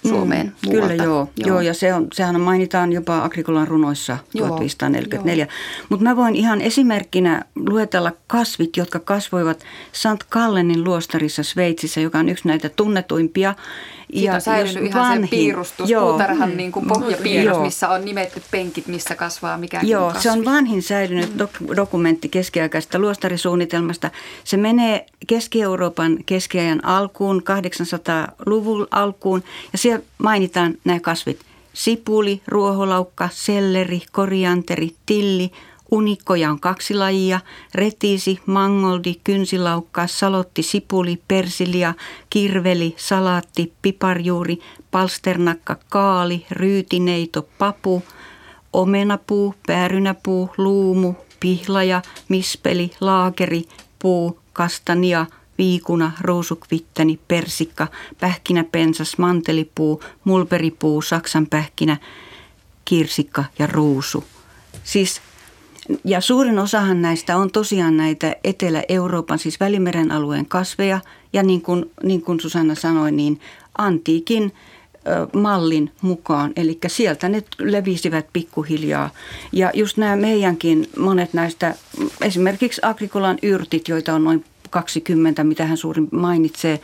[0.08, 1.04] Suomeen mm, Kyllä joo.
[1.04, 1.28] joo.
[1.36, 1.60] joo.
[1.60, 5.46] ja se on, sehän mainitaan jopa Agrikolan runoissa joo, 1544.
[5.88, 10.24] Mutta mä voin ihan esimerkkinä luetella kasvit, jotka kasvoivat St.
[10.28, 13.54] Kallenin luostarissa Sveitsissä, joka on yksi näitä tunnetuimpia.
[14.12, 17.64] Siitä on säilynyt ihan vanhin, se piirustus, joo, puutarhan niin kuin pohjapiirros, joo.
[17.64, 20.22] missä on nimetty penkit, missä kasvaa mikäkin Joo, kasvi.
[20.22, 24.10] se on vanhin säilynyt dok- dokumentti keskiaikaisesta luostarisuunnitelmasta.
[24.44, 31.40] Se menee Keski-Euroopan keskiajan alkuun, 800-luvun alkuun, ja siellä mainitaan nämä kasvit.
[31.72, 35.50] Sipuli, ruoholaukka, selleri, korianteri, tilli,
[35.90, 37.40] Unikkoja on kaksi lajia,
[37.74, 41.94] retiisi, mangoldi, kynsilaukka, salotti, sipuli, persilia,
[42.30, 44.58] kirveli, salaatti, piparjuuri,
[44.90, 48.02] palsternakka, kaali, ryytineito, papu,
[48.72, 53.64] omenapuu, päärynäpuu, luumu, pihlaja, mispeli, laakeri,
[53.98, 55.26] puu, kastania,
[55.58, 57.86] viikuna, ruusukvittani, persikka,
[58.20, 61.96] pähkinäpensas, mantelipuu, mulberipuu, saksanpähkinä,
[62.84, 64.24] kirsikka ja ruusu.
[64.84, 65.20] Siis
[66.04, 71.00] ja suurin osahan näistä on tosiaan näitä Etelä-Euroopan, siis Välimeren alueen kasveja.
[71.32, 73.40] Ja niin kuin, niin kuin Susanna sanoi, niin
[73.78, 74.52] antiikin
[75.32, 76.52] mallin mukaan.
[76.56, 79.10] Eli sieltä ne levisivät pikkuhiljaa.
[79.52, 81.74] Ja just nämä meidänkin monet näistä,
[82.20, 86.80] esimerkiksi Agrikolan yrtit, joita on noin 20, mitä hän suurin mainitsee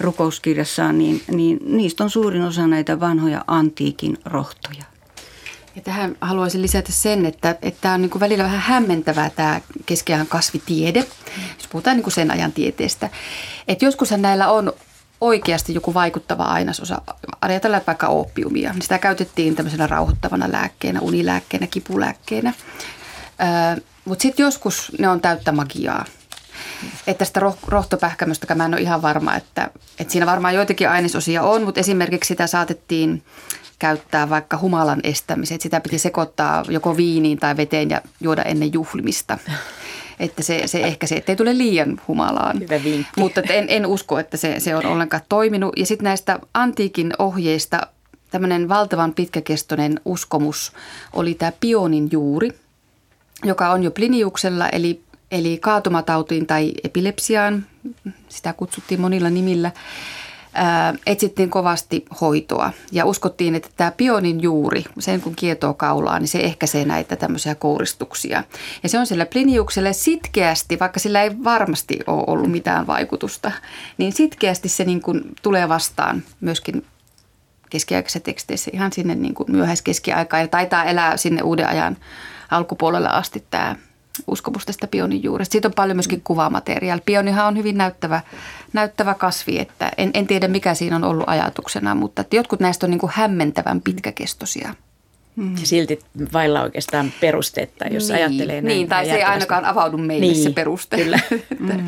[0.00, 4.84] rukouskirjassaan, niin, niin niistä on suurin osa näitä vanhoja antiikin rohtoja.
[5.76, 9.60] Ja tähän haluaisin lisätä sen, että, että tämä on niin kuin välillä vähän hämmentävää tämä
[9.86, 11.04] keskiajan kasvitiede,
[11.58, 13.10] jos puhutaan niin kuin sen ajan tieteestä.
[13.68, 14.72] Että joskushan näillä on
[15.20, 17.02] oikeasti joku vaikuttava ainesosa.
[17.40, 22.54] Ajatellaan vaikka oppiumia, niin sitä käytettiin tämmöisenä rauhoittavana lääkkeenä, unilääkkeenä, kipulääkkeenä.
[24.04, 26.04] Mutta sitten joskus ne on täyttä magiaa.
[27.06, 31.62] Että tästä rohtopähkämöstä mä en ole ihan varma, että, että siinä varmaan joitakin ainesosia on,
[31.62, 33.22] mutta esimerkiksi sitä saatettiin
[33.78, 35.60] käyttää vaikka humalan estämiseen.
[35.60, 39.38] Sitä piti sekoittaa joko viiniin tai veteen ja juoda ennen juhlimista.
[40.20, 42.60] Että se, se ehkä se, ettei tule liian humalaan.
[42.60, 43.20] Hyvä vinkki.
[43.20, 45.72] Mutta en, en usko, että se, se on ollenkaan toiminut.
[45.76, 47.80] Ja sitten näistä antiikin ohjeista
[48.30, 50.72] tämmöinen valtavan pitkäkestoinen uskomus
[51.12, 52.50] oli tämä pionin juuri,
[53.44, 57.66] joka on jo Pliniuksella, eli, eli kaatumatautiin tai epilepsiaan,
[58.28, 59.72] sitä kutsuttiin monilla nimillä–
[61.06, 66.38] etsittiin kovasti hoitoa ja uskottiin, että tämä pionin juuri, sen kun kietoo kaulaa, niin se
[66.38, 68.44] ehkäisee näitä tämmöisiä kouristuksia.
[68.82, 73.52] Ja se on sillä Pliniukselle sitkeästi, vaikka sillä ei varmasti ole ollut mitään vaikutusta,
[73.98, 76.86] niin sitkeästi se niin kuin tulee vastaan myöskin
[77.70, 81.96] keskiaikaisissa teksteissä ihan sinne niin kuin myöhäiskeskiaikaan ja taitaa elää sinne uuden ajan
[82.50, 83.76] alkupuolella asti tämä
[84.26, 85.52] uskomus tästä pionin juuresta.
[85.52, 87.02] Siitä on paljon myöskin kuvamateriaalia.
[87.06, 88.20] Pionihan on hyvin näyttävä,
[88.72, 92.86] näyttävä kasvi, että en, en tiedä mikä siinä on ollut ajatuksena, mutta että jotkut näistä
[92.86, 94.74] on niin kuin hämmentävän pitkäkestoisia.
[95.36, 95.56] Mm.
[95.60, 95.98] Ja silti
[96.32, 98.64] vailla oikeastaan perustetta, jos niin, ajattelee näin.
[98.64, 100.96] Niin, tai se ei ainakaan avaudu meille niin, se peruste.
[100.96, 101.18] Kyllä.
[101.58, 101.86] mm.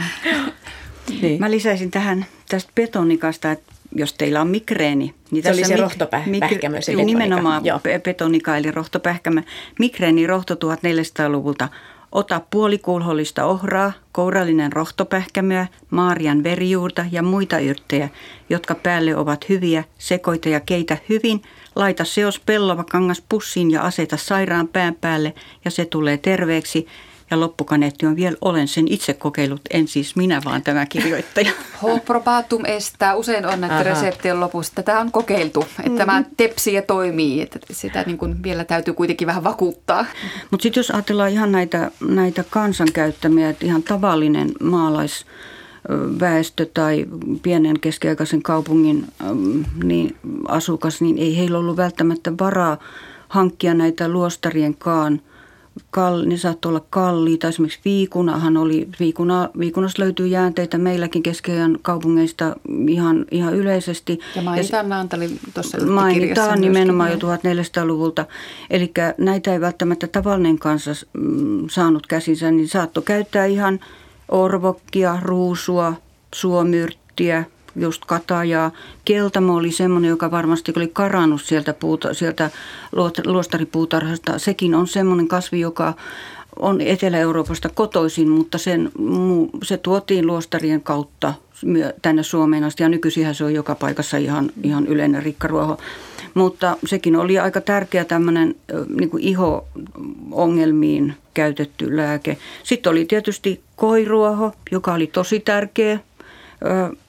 [1.23, 1.41] niin.
[1.41, 5.15] Mä lisäisin tähän tästä betonikasta, että jos teillä on migreeni.
[5.31, 7.81] Niin se oli se rohtopähkämö, se Nimenomaan Joo.
[8.03, 9.43] betonika eli rohtopähkämö.
[9.79, 11.69] Migreeni rohto 1400-luvulta
[12.13, 18.09] Ota puolikulhollista ohraa, kourallinen rohtopähkämöä, maarian verijuurta ja muita yrttejä,
[18.51, 21.43] jotka päälle ovat hyviä, sekoita ja keitä hyvin,
[21.77, 26.87] laita seos pellava kangas pussiin ja aseta sairaan pään päälle ja se tulee terveeksi
[27.31, 31.51] ja loppukaneetti on vielä, olen sen itse kokeillut, en siis minä, vaan tämä kirjoittaja.
[31.83, 34.83] Hoprobatum estää, usein on näitä reseptien lopussa.
[34.83, 35.97] Tämä on kokeiltu, että mm.
[35.97, 40.07] tämä tepsii ja toimii, että sitä niin kuin vielä täytyy kuitenkin vähän vakuuttaa.
[40.51, 45.27] Mutta sitten jos ajatellaan ihan näitä, näitä kansankäyttämiä, että ihan tavallinen maalais
[46.21, 47.07] väestö tai
[47.43, 49.05] pienen keskiaikaisen kaupungin
[49.85, 50.17] niin
[50.49, 52.79] asukas, niin ei heillä ollut välttämättä varaa
[53.29, 55.21] hankkia näitä luostarienkaan
[55.91, 57.49] kall, ne saattoi olla kalliita.
[57.49, 62.57] Esimerkiksi viikunahan oli, viikuna, viikunassa löytyy jäänteitä meilläkin keskeidän kaupungeista
[62.89, 64.21] ihan, ihan yleisesti.
[64.37, 68.25] Ja mainitaan ja Naantali tuossa Mainitaan nimenomaan jo 1400-luvulta.
[68.71, 73.81] Eli näitä ei välttämättä tavallinen kanssa mm, saanut käsinsä, niin saattoi käyttää ihan
[74.29, 75.95] orvokkia, ruusua,
[76.35, 77.45] suomyrttiä–
[77.79, 78.71] just katajaa.
[79.05, 82.51] Keltamo oli semmoinen, joka varmasti oli karannut sieltä, puuta, sieltä
[83.27, 84.39] luostaripuutarhasta.
[84.39, 85.95] Sekin on semmoinen kasvi, joka
[86.59, 88.91] on Etelä-Euroopasta kotoisin, mutta sen,
[89.63, 91.35] se tuotiin luostarien kautta
[92.03, 95.79] tänne Suomeen asti ja nykyisin se on joka paikassa ihan, ihan yleinen rikkaruoho.
[96.35, 98.55] Mutta sekin oli aika tärkeä tämmöinen
[98.99, 102.37] niin kuin iho-ongelmiin käytetty lääke.
[102.63, 105.99] Sitten oli tietysti koiruoho, joka oli tosi tärkeä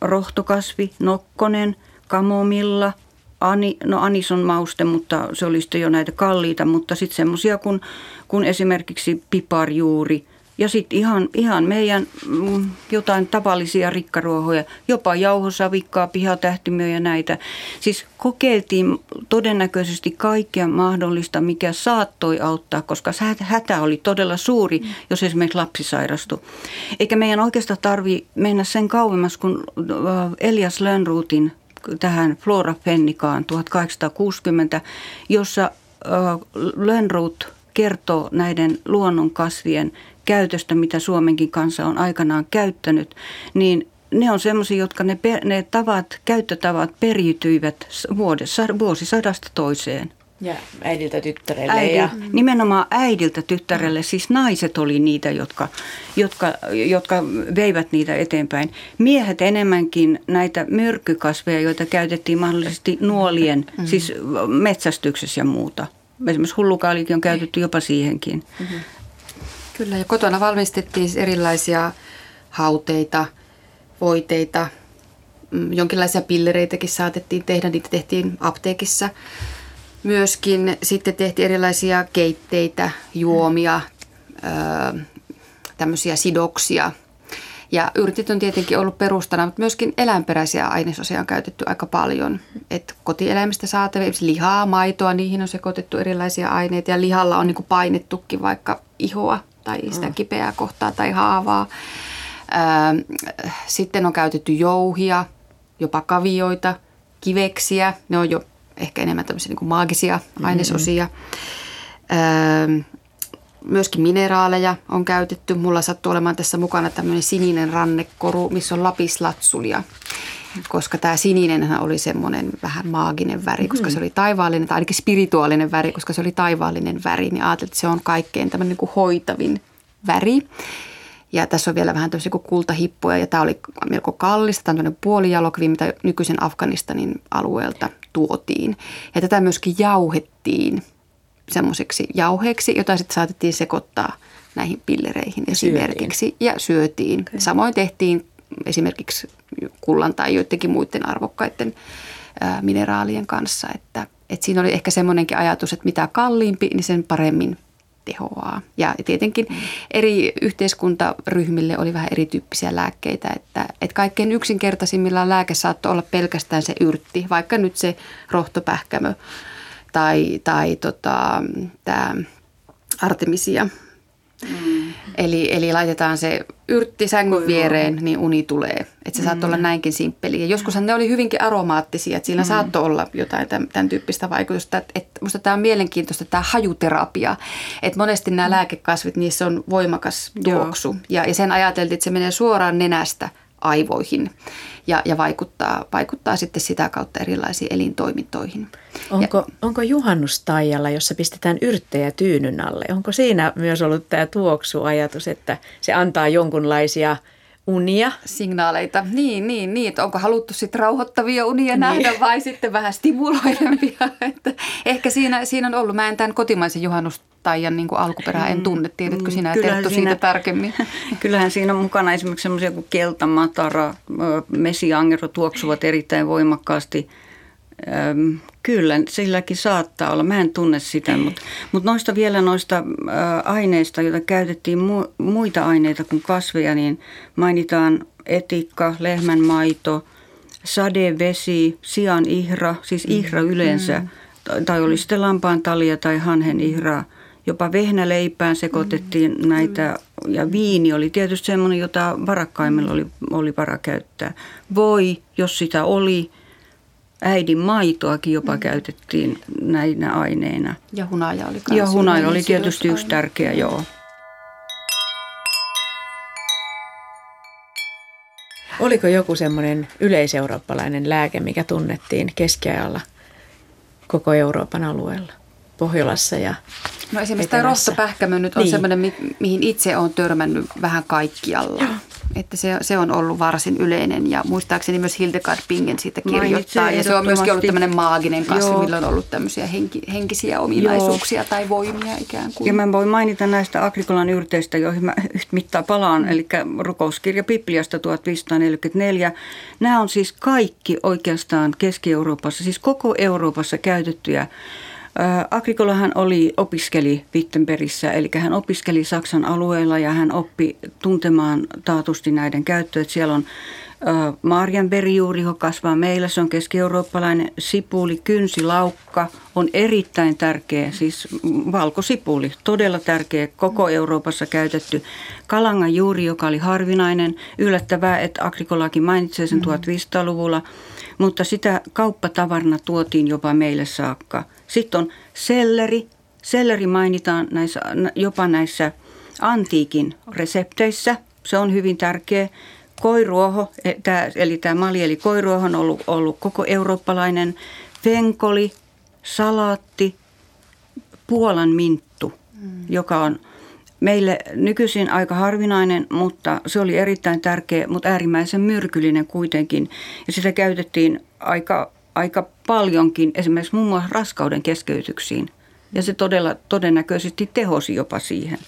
[0.02, 1.76] rohtokasvi, nokkonen,
[2.08, 2.94] kamomilla,
[3.42, 7.58] ani, no anis on mauste, mutta se oli sitten jo näitä kalliita, mutta sitten semmoisia
[7.58, 7.82] kuin,
[8.28, 10.26] kuin esimerkiksi piparjuuri
[10.60, 17.38] ja sitten ihan, ihan meidän mm, jotain tavallisia rikkaruohoja, jopa jauhosavikkaa, pihatähtimöä ja näitä.
[17.80, 25.58] Siis kokeiltiin todennäköisesti kaikkea mahdollista, mikä saattoi auttaa, koska hätä oli todella suuri, jos esimerkiksi
[25.58, 26.40] lapsi sairastui.
[27.00, 31.52] Eikä meidän oikeastaan tarvi mennä sen kauemmas kuin äh, Elias Lönnruutin
[32.00, 34.82] tähän Flora Fennikaan 1860,
[35.30, 36.40] jossa äh,
[36.76, 39.92] Lönnruut kertoo näiden luonnonkasvien
[40.30, 43.16] käytöstä, mitä Suomenkin kanssa on aikanaan käyttänyt,
[43.54, 47.76] niin ne on semmoisia, jotka ne, ne tavat, käyttötavat periytyivät
[48.18, 50.12] vuodessa, vuosisadasta toiseen.
[50.42, 51.72] Ja äidiltä tyttärelle.
[51.72, 52.10] Äidil, ja...
[52.34, 55.68] Nimenomaan äidiltä tyttärelle, siis naiset oli niitä, jotka,
[56.16, 56.54] jotka,
[56.88, 57.24] jotka
[57.56, 58.72] veivät niitä eteenpäin.
[58.98, 63.86] Miehet enemmänkin näitä myrkkykasveja, joita käytettiin mahdollisesti nuolien, mm-hmm.
[63.86, 64.14] siis
[64.48, 65.88] metsästyksessä ja muuta.
[66.28, 68.44] Esimerkiksi hullukaalikin on käytetty jopa siihenkin.
[68.60, 68.80] Mm-hmm.
[69.80, 71.92] Kyllä, ja kotona valmistettiin erilaisia
[72.50, 73.26] hauteita,
[74.02, 74.68] voiteita,
[75.52, 79.10] mm, jonkinlaisia pillereitäkin saatettiin tehdä, niitä tehtiin apteekissa.
[80.04, 83.82] Myöskin sitten tehtiin erilaisia keitteitä, juomia,
[85.78, 86.92] tämmöisiä sidoksia.
[87.72, 92.40] Ja yrtit on tietenkin ollut perustana, mutta myöskin eläinperäisiä ainesosia on käytetty aika paljon.
[92.72, 98.42] Et kotieläimistä saatavia, lihaa, maitoa, niihin on sekoitettu erilaisia aineita ja lihalla on niin painettukin
[98.42, 100.14] vaikka ihoa tai sitä mm.
[100.14, 101.68] kipeää kohtaa tai haavaa.
[103.68, 105.26] Sitten on käytetty jouhia,
[105.80, 106.76] jopa kavioita,
[107.22, 107.94] kiveksiä.
[108.10, 108.42] Ne on jo
[108.78, 110.46] ehkä enemmän tämmöisiä niin maagisia mm-hmm.
[110.46, 111.08] ainesosia.
[113.66, 115.54] Myöskin mineraaleja on käytetty.
[115.54, 119.84] Mulla sattuu olemaan tässä mukana tämmöinen sininen rannekoru, missä on lapislatsulia.
[120.70, 123.94] Koska tämä sininen oli semmoinen vähän maaginen väri, koska mm-hmm.
[123.94, 127.80] se oli taivaallinen, tai ainakin spirituaalinen väri, koska se oli taivaallinen väri, niin ajattelin, että
[127.80, 129.62] se on kaikkein tämmöinen niin kuin hoitavin
[130.08, 130.42] väri.
[131.32, 133.60] Ja tässä on vielä vähän tämmöisiä kuin kultahippuja ja tämä oli
[133.90, 134.64] melko kallista.
[134.64, 138.78] Tämä on tämmöinen puolijalokvi, mitä nykyisen Afganistanin alueelta tuotiin.
[139.16, 140.84] Ja tätä myöskin jauhettiin
[141.52, 144.16] semmoiseksi jauheeksi, jota sitten saatettiin sekoittaa
[144.56, 146.36] näihin pillereihin esimerkiksi syötiin.
[146.40, 147.20] ja syötiin.
[147.20, 147.40] Okay.
[147.40, 148.26] Samoin tehtiin
[148.66, 149.28] esimerkiksi
[149.82, 151.76] kullan tai joidenkin muiden arvokkaiden
[152.62, 157.58] mineraalien kanssa, että, että siinä oli ehkä semmoinenkin ajatus, että mitä kalliimpi, niin sen paremmin
[158.06, 158.62] tehoaa.
[158.78, 159.48] Ja tietenkin
[159.92, 166.74] eri yhteiskuntaryhmille oli vähän erityyppisiä lääkkeitä, että, että kaikkein yksinkertaisimmillaan lääke saattoi olla pelkästään se
[166.80, 167.96] yrtti, vaikka nyt se
[168.32, 169.14] rohtopähkämö
[169.92, 171.44] tai, tai tota,
[171.86, 172.16] tämä
[173.02, 173.70] artemisia–
[174.50, 174.94] Mm.
[175.18, 178.86] Eli, eli laitetaan se yrtti sängyn viereen, niin uni tulee.
[179.06, 179.26] Että se mm.
[179.26, 180.42] saattoi olla näinkin simppeli.
[180.42, 182.48] Ja joskushan ne oli hyvinkin aromaattisia, että sillä mm.
[182.48, 184.78] saattoi olla jotain tämän, tämän tyyppistä vaikutusta.
[184.78, 187.36] Että, että musta tämä on mielenkiintoista, tämä hajuterapia.
[187.82, 188.52] Että monesti nämä mm.
[188.52, 190.96] lääkekasvit, niissä on voimakas tuoksu.
[191.10, 193.30] Ja, ja sen ajateltiin, että se menee suoraan nenästä
[193.62, 194.30] aivoihin
[194.90, 198.68] ja, ja vaikuttaa, vaikuttaa sitten sitä kautta erilaisiin elintoimintoihin.
[199.12, 205.28] Onko, ja, onko juhannustaijalla, jossa pistetään yrttejä tyynyn alle, onko siinä myös ollut tämä tuoksuajatus,
[205.28, 207.18] että se antaa jonkunlaisia
[207.70, 208.12] unia.
[208.26, 209.06] Signaaleita.
[209.12, 209.90] Niin, niin, niin.
[209.90, 211.80] Että onko haluttu sitten rauhoittavia unia niin.
[211.80, 213.98] nähdä vai sitten vähän stimuloidempia.
[214.22, 214.54] että
[214.86, 215.96] ehkä siinä, siinä on ollut.
[215.96, 218.90] Mä en tämän kotimaisen juhannus Taijan niin kuin alkuperää en tunne.
[218.98, 220.74] Tiedätkö sinä Terttu siitä tarkemmin?
[221.20, 223.94] Kyllähän siinä on mukana esimerkiksi semmoisia kuin keltamatara,
[224.58, 227.10] mesiangero tuoksuvat erittäin voimakkaasti.
[228.70, 230.24] Kyllä, silläkin saattaa olla.
[230.24, 232.84] Mä en tunne sitä, mutta, mutta noista vielä noista
[233.44, 234.80] aineista, joita käytettiin
[235.18, 237.00] muita aineita kuin kasveja, niin
[237.36, 240.06] mainitaan etikka, lehmänmaito,
[240.64, 244.66] sadevesi, sian ihra, siis ihra yleensä, mm.
[244.66, 247.04] tai oli sitten lampaan talia tai hanhen ihraa–
[247.46, 249.48] Jopa vehnäleipään sekoitettiin mm.
[249.48, 254.34] näitä ja viini oli tietysti semmoinen, jota varakkaimmilla oli, oli vara käyttää.
[254.76, 256.32] Voi, jos sitä oli,
[257.22, 258.60] äidin maitoakin jopa mm.
[258.60, 260.76] käytettiin näinä aineina.
[260.94, 263.84] Ja hunaja oli Ja hunaja oli tietysti yksi tärkeä, joo.
[268.80, 273.02] Oliko joku semmoinen yleiseurooppalainen lääke, mikä tunnettiin keskiajalla
[274.08, 275.34] koko Euroopan alueella?
[275.78, 276.56] Pohjolassa ja
[277.12, 278.72] No esimerkiksi tämä rohtopähkämö nyt on niin.
[278.72, 281.84] semmoinen, mi- mihin itse olen törmännyt vähän kaikkialla.
[281.84, 281.94] Joo.
[282.36, 286.92] Että se, se on ollut varsin yleinen ja muistaakseni myös Hildegard Bingen siitä kirjoittaa.
[286.92, 288.84] Ja se on myöskin ollut tämmöinen maaginen kasvi, Joo.
[288.84, 291.48] millä on ollut tämmöisiä henki, henkisiä ominaisuuksia Joo.
[291.50, 292.68] tai voimia ikään kuin.
[292.68, 296.30] Ja mä voin mainita näistä Agrikolan yrteistä, joihin mä yhtä mittaa palaan, mm.
[296.30, 296.48] eli
[296.80, 299.32] rukouskirja Bibliasta 1544.
[299.80, 304.48] Nämä on siis kaikki oikeastaan Keski-Euroopassa, siis koko Euroopassa käytettyjä
[305.52, 312.64] Agrikolahan oli, opiskeli Wittenbergissä, eli hän opiskeli Saksan alueella ja hän oppi tuntemaan taatusti näiden
[312.64, 313.04] käyttöä.
[313.04, 313.44] Siellä on
[314.42, 321.28] Marjanberijuuri, joka kasvaa meillä, se on keski-eurooppalainen sipuli, kynsilaukka on erittäin tärkeä, siis
[321.72, 325.04] valkosipuli, todella tärkeä, koko Euroopassa käytetty.
[325.48, 330.62] Kalangan juuri, joka oli harvinainen, yllättävää, että Agrikolakin mainitsee sen 1500-luvulla,
[331.18, 336.08] mutta sitä kauppatavarna tuotiin jopa meille saakka– sitten on selleri.
[336.42, 337.80] Selleri mainitaan näissä,
[338.16, 338.92] jopa näissä
[339.42, 341.16] antiikin resepteissä.
[341.44, 342.50] Se on hyvin tärkeä.
[343.02, 343.94] Koiruoho, e,
[344.36, 347.56] eli tämä mali eli koiruoho on ollut, ollut koko eurooppalainen.
[348.06, 348.72] Venkoli,
[349.24, 350.16] salaatti,
[351.28, 352.86] Puolan minttu, mm.
[352.90, 353.40] joka on
[354.00, 359.90] meille nykyisin aika harvinainen, mutta se oli erittäin tärkeä, mutta äärimmäisen myrkyllinen kuitenkin.
[360.28, 365.50] Ja sitä käytettiin aika, aika paljonkin esimerkiksi muun muassa raskauden keskeytyksiin.
[365.94, 368.60] Ja se todella todennäköisesti tehosi jopa siihen.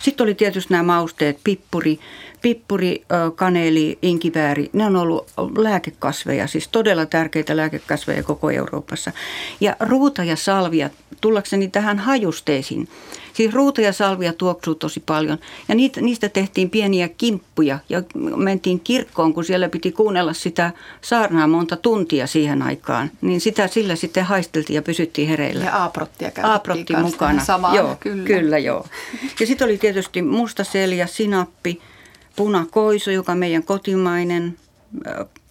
[0.00, 1.98] Sitten oli tietysti nämä mausteet, pippuri,
[2.42, 4.70] pippuri, kaneeli, inkivääri.
[4.72, 5.26] Ne on ollut
[5.58, 9.12] lääkekasveja, siis todella tärkeitä lääkekasveja koko Euroopassa.
[9.60, 12.88] Ja ruuta ja salvia, tullakseni tähän hajusteisiin.
[13.32, 18.02] Siis ruuta ja salvia tuoksuu tosi paljon ja niitä, niistä tehtiin pieniä kimppuja ja
[18.36, 20.70] mentiin kirkkoon, kun siellä piti kuunnella sitä
[21.00, 23.10] saarnaa monta tuntia siihen aikaan.
[23.20, 25.64] Niin sitä sillä sitten haisteltiin ja pysyttiin hereillä.
[25.64, 27.44] Ja aaprottia Aaprotti mukana.
[27.44, 28.24] Samaa, joo, kyllä.
[28.24, 28.86] kyllä joo.
[29.40, 31.80] Ja sitten oli tietysti mustaselja, sinappi,
[32.38, 34.56] punakoiso, joka on meidän kotimainen.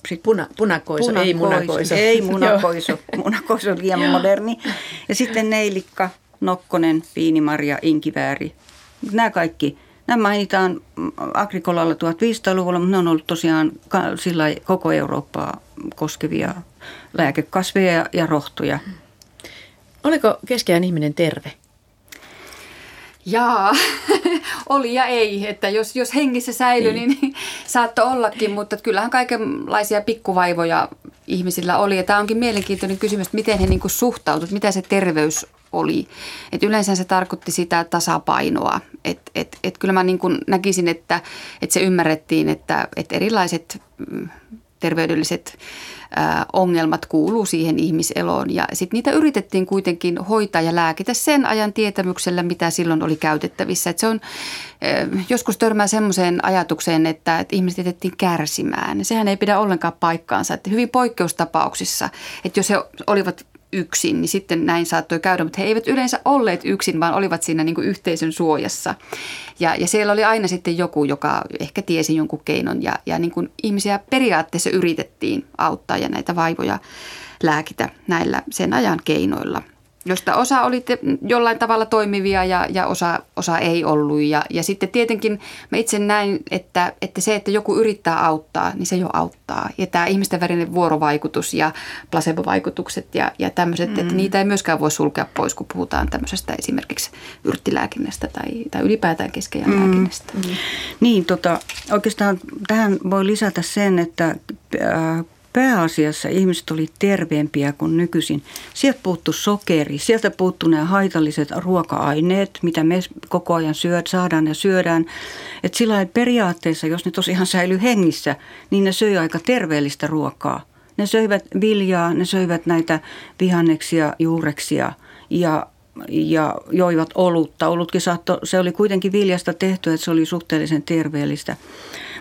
[0.10, 1.96] Sitten Puna, punakoiso, punakoiso, ei munakoiso.
[1.96, 4.58] Ei munakoiso, munakoiso on liian moderni.
[5.10, 6.10] Ja sitten neilikka,
[6.42, 8.54] nokkonen, piinimarja, inkivääri.
[9.12, 9.78] Nämä kaikki,
[10.08, 10.82] nämä mainitaan
[11.34, 13.72] Agrikolalla 1500-luvulla, mutta ne on ollut tosiaan
[14.16, 15.62] sillä koko Eurooppaa
[15.96, 16.56] koskevia
[17.14, 18.80] lääkekasveja ja rohtoja.
[20.04, 21.54] Oliko keskiään ihminen terve?
[23.32, 23.72] Jaa,
[24.70, 25.48] oli ja ei.
[25.48, 27.34] Että jos, jos hengissä säilyi, niin, niin
[27.68, 30.90] saattoi ollakin, mutta kyllähän kaikenlaisia pikkuvaivoja
[31.28, 31.98] ihmisillä oli.
[31.98, 36.08] Ja tämä onkin mielenkiintoinen kysymys, että miten he niin suhtautuivat, mitä se terveys oli.
[36.52, 38.82] Et yleensä se tarkoitti sitä tasapainoa.
[39.06, 41.22] Et, et, et kyllä mä niin näkisin, että,
[41.62, 44.30] että se ymmärrettiin, että, että erilaiset mm,
[44.80, 45.58] terveydelliset
[46.54, 48.54] ongelmat kuuluu siihen ihmiseloon.
[48.54, 53.90] Ja sitten niitä yritettiin kuitenkin hoitaa ja lääkitä sen ajan tietämyksellä, mitä silloin oli käytettävissä.
[53.90, 54.22] Et se on,
[55.30, 59.06] joskus törmää semmoiseen ajatukseen, että, että ihmiset jätettiin kärsimään.
[59.06, 60.54] Sehän ei pidä ollenkaan paikkaansa.
[60.54, 62.10] Että hyvin poikkeustapauksissa,
[62.46, 66.62] että jos he olivat yksin, niin sitten näin saattoi käydä, mutta he eivät yleensä olleet
[66.64, 68.96] yksin, vaan olivat siinä niin kuin yhteisön suojassa.
[69.60, 73.32] Ja, ja siellä oli aina sitten joku, joka ehkä tiesi jonkun keinon ja, ja niin
[73.32, 76.80] kuin ihmisiä periaatteessa yritettiin auttaa ja näitä vaivoja
[77.44, 79.62] lääkitä näillä sen ajan keinoilla–
[80.08, 80.86] josta osa oli
[81.22, 84.22] jollain tavalla toimivia ja, ja osa, osa ei ollut.
[84.22, 85.40] Ja, ja sitten tietenkin
[85.70, 89.70] mä itse näin, että, että se, että joku yrittää auttaa, niin se jo auttaa.
[89.78, 91.72] Ja tämä ihmisten välinen vuorovaikutus ja
[92.12, 94.00] placebo-vaikutukset ja, ja tämmöiset, mm.
[94.00, 97.12] että niitä ei myöskään voi sulkea pois, kun puhutaan tämmöisestä esimerkiksi
[97.44, 99.80] yrttilääkinnästä tai, tai ylipäätään keskeijän mm.
[99.80, 100.34] lääkinnästä.
[100.34, 100.56] Mm.
[101.00, 101.60] Niin, tota,
[101.92, 104.36] oikeastaan tähän voi lisätä sen, että
[104.82, 105.26] äh,
[105.58, 108.44] pääasiassa ihmiset oli terveempiä kuin nykyisin.
[108.74, 113.00] Sieltä puuttu sokeri, sieltä puuttu nämä haitalliset ruoka-aineet, mitä me
[113.30, 115.06] koko ajan syöt, saadaan ja syödään.
[115.64, 118.36] Et sillä periaatteessa, jos ne tosiaan säilyy hengissä,
[118.70, 120.66] niin ne söi aika terveellistä ruokaa.
[120.98, 123.00] Ne söivät viljaa, ne söivät näitä
[123.40, 124.92] vihanneksia, juureksia
[125.30, 125.68] ja
[126.10, 127.68] ja joivat olutta.
[127.68, 131.56] Olutkin saatto, se oli kuitenkin viljasta tehty, että se oli suhteellisen terveellistä.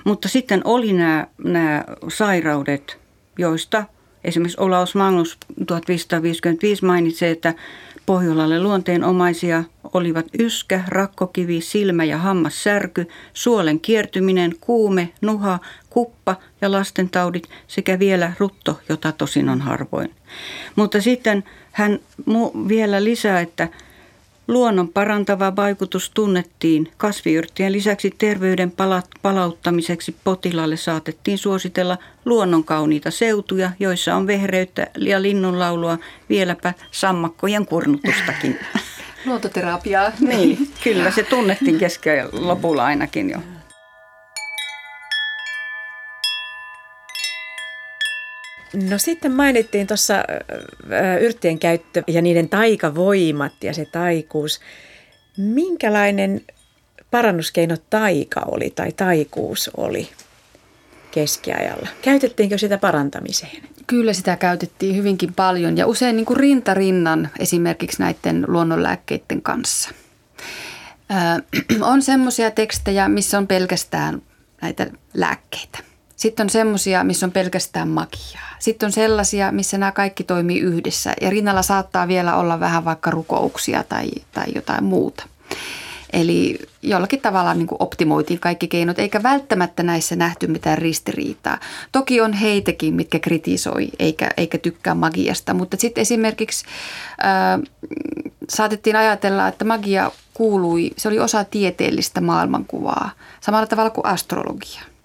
[0.05, 3.06] Mutta sitten oli nämä, nämä sairaudet,
[3.39, 3.85] joista
[4.25, 7.55] esimerkiksi Olaus Magnus 1555 mainitsee, että
[8.07, 15.59] Pohjolalle luonteenomaisia olivat yskä, rakkokivi, silmä- ja hammassärky, suolen kiertyminen, kuume, nuha,
[15.91, 20.15] kuppa ja lastentaudit sekä vielä rutto, jota tosin on harvoin.
[20.77, 21.99] Mutta sitten hän
[22.69, 23.69] vielä lisää, että
[24.49, 26.93] Luonnon parantava vaikutus tunnettiin.
[26.97, 28.73] Kasviyrttien lisäksi terveyden
[29.23, 38.59] palauttamiseksi potilaalle saatettiin suositella luonnonkauniita seutuja, joissa on vehreyttä ja linnunlaulua, vieläpä sammakkojen kurnutustakin.
[39.27, 40.13] Luontoterapiaa.
[40.21, 43.39] niin, kyllä se tunnettiin kesken lopulla ainakin jo.
[48.83, 50.15] No sitten mainittiin tuossa
[51.21, 54.61] yrttien käyttö ja niiden taikavoimat ja se taikuus.
[55.37, 56.41] Minkälainen
[57.11, 60.09] parannuskeino taika oli tai taikuus oli
[61.11, 61.89] keskiajalla?
[62.03, 63.63] Käytettiinkö sitä parantamiseen?
[63.87, 69.91] Kyllä sitä käytettiin hyvinkin paljon ja usein niin kuin rintarinnan esimerkiksi näiden luonnonlääkkeiden kanssa.
[71.11, 71.63] Öö,
[71.93, 74.23] on semmoisia tekstejä, missä on pelkästään
[74.63, 75.86] näitä lääkkeitä.
[76.17, 78.57] Sitten on semmoisia, missä on pelkästään magiaa.
[78.59, 81.15] Sitten on sellaisia, missä nämä kaikki toimii yhdessä.
[81.21, 85.27] Ja rinnalla saattaa vielä olla vähän vaikka rukouksia tai, tai jotain muuta.
[86.13, 91.59] Eli jollakin tavalla niin kuin optimoitiin kaikki keinot, eikä välttämättä näissä nähty mitään ristiriitaa.
[91.93, 96.65] Toki on heitäkin, mitkä kritisoi eikä, eikä tykkää magiasta, mutta sitten esimerkiksi
[97.21, 97.59] ää,
[98.49, 103.11] saatettiin ajatella, että magia kuului, se oli osa tieteellistä maailmankuvaa,
[103.41, 104.81] samalla tavalla kuin astrologia–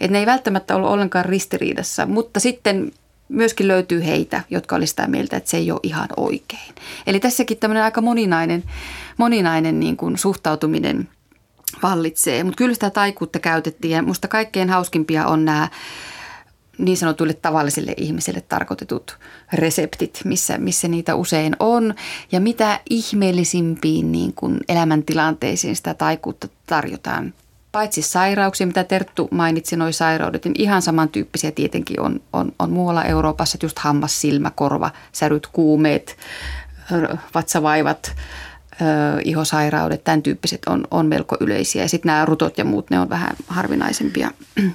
[0.00, 2.92] että ne ei välttämättä ollut ollenkaan ristiriidassa, mutta sitten
[3.28, 6.74] myöskin löytyy heitä, jotka oli sitä mieltä, että se ei ole ihan oikein.
[7.06, 8.64] Eli tässäkin tämmöinen aika moninainen,
[9.16, 11.08] moninainen niin kuin suhtautuminen
[11.82, 12.44] vallitsee.
[12.44, 15.68] Mutta kyllä sitä taikuutta käytettiin ja musta kaikkein hauskimpia on nämä
[16.78, 19.18] niin sanotuille tavallisille ihmisille tarkoitetut
[19.52, 21.94] reseptit, missä, missä niitä usein on.
[22.32, 27.34] Ja mitä ihmeellisimpiin niin kuin elämäntilanteisiin sitä taikuutta tarjotaan.
[27.72, 33.04] Paitsi sairauksia, mitä Terttu mainitsi, nuo sairaudet, niin ihan samantyyppisiä tietenkin on, on, on muualla
[33.04, 36.16] Euroopassa, just hammas, silmä, korva, säryt, kuumeet,
[37.34, 38.14] vatsavaivat,
[39.24, 41.82] ihosairaudet, tämän tyyppiset on, on melko yleisiä.
[41.82, 44.30] Ja sitten nämä rutot ja muut, ne on vähän harvinaisempia.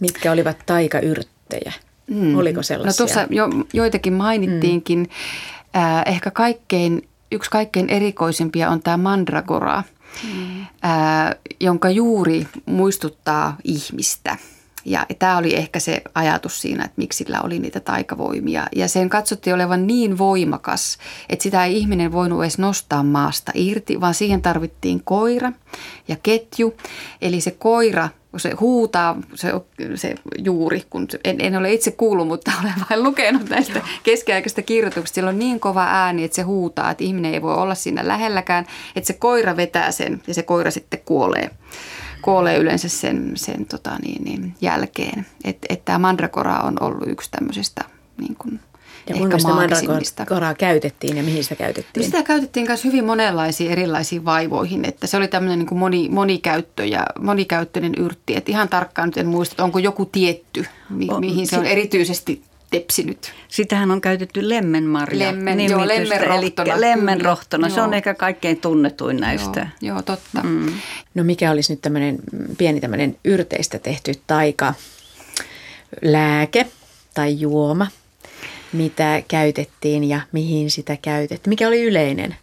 [0.00, 1.72] Mitkä olivat taikayrttejä?
[2.06, 2.38] Mm.
[2.38, 3.04] Oliko sellaisia?
[3.04, 4.98] No tuossa jo, joitakin mainittiinkin.
[4.98, 5.82] Mm.
[5.82, 9.82] Äh, ehkä kaikkein, yksi kaikkein erikoisimpia on tämä mandragora,
[10.24, 10.60] mm.
[10.60, 14.36] äh, jonka juuri muistuttaa ihmistä.
[14.84, 18.66] Ja tämä oli ehkä se ajatus siinä, että miksi sillä oli niitä taikavoimia.
[18.76, 20.98] Ja sen katsottiin olevan niin voimakas,
[21.28, 25.52] että sitä ei ihminen voinut edes nostaa maasta irti, vaan siihen tarvittiin koira
[26.08, 26.74] ja ketju.
[27.22, 29.52] Eli se koira kun se huutaa, se,
[29.94, 35.14] se juuri, kun en, en ole itse kuullut, mutta olen vain lukenut näistä keskiaikaisista kirjoituksista.
[35.14, 38.66] Sillä on niin kova ääni, että se huutaa, että ihminen ei voi olla siinä lähelläkään,
[38.96, 41.50] että se koira vetää sen ja se koira sitten kuolee.
[42.22, 45.26] Kuolee yleensä sen, sen tota niin, niin, jälkeen.
[45.44, 47.84] Että et tämä mandragora on ollut yksi tämmöisistä
[48.18, 48.60] niin kuin
[49.08, 52.06] ja kuinka sitä mandragoraa käytettiin ja mihin sitä käytettiin?
[52.06, 56.84] Sitä käytettiin myös hyvin monenlaisiin erilaisiin vaivoihin, että se oli tämmöinen niin kuin moni, monikäyttö
[56.84, 58.36] ja monikäyttöinen yrtti.
[58.36, 62.42] Että ihan tarkkaan nyt en muista, että onko joku tietty, mi- mihin se on erityisesti
[62.70, 63.32] tepsinyt.
[63.48, 66.72] Sitähän on käytetty lemmenmarja Lemmen, joo, lemmenrohtona.
[66.72, 69.60] Eli lemmenrohtona, se on ehkä kaikkein tunnetuin näistä.
[69.60, 70.42] Joo, joo totta.
[70.42, 70.72] Mm.
[71.14, 72.18] No mikä olisi nyt tämmöinen
[72.58, 74.74] pieni tämmöinen yrteistä tehty taika,
[76.02, 76.66] lääke
[77.14, 77.86] tai juoma,
[78.72, 81.50] mitä käytettiin ja mihin sitä käytettiin?
[81.50, 82.36] Mikä oli yleinen?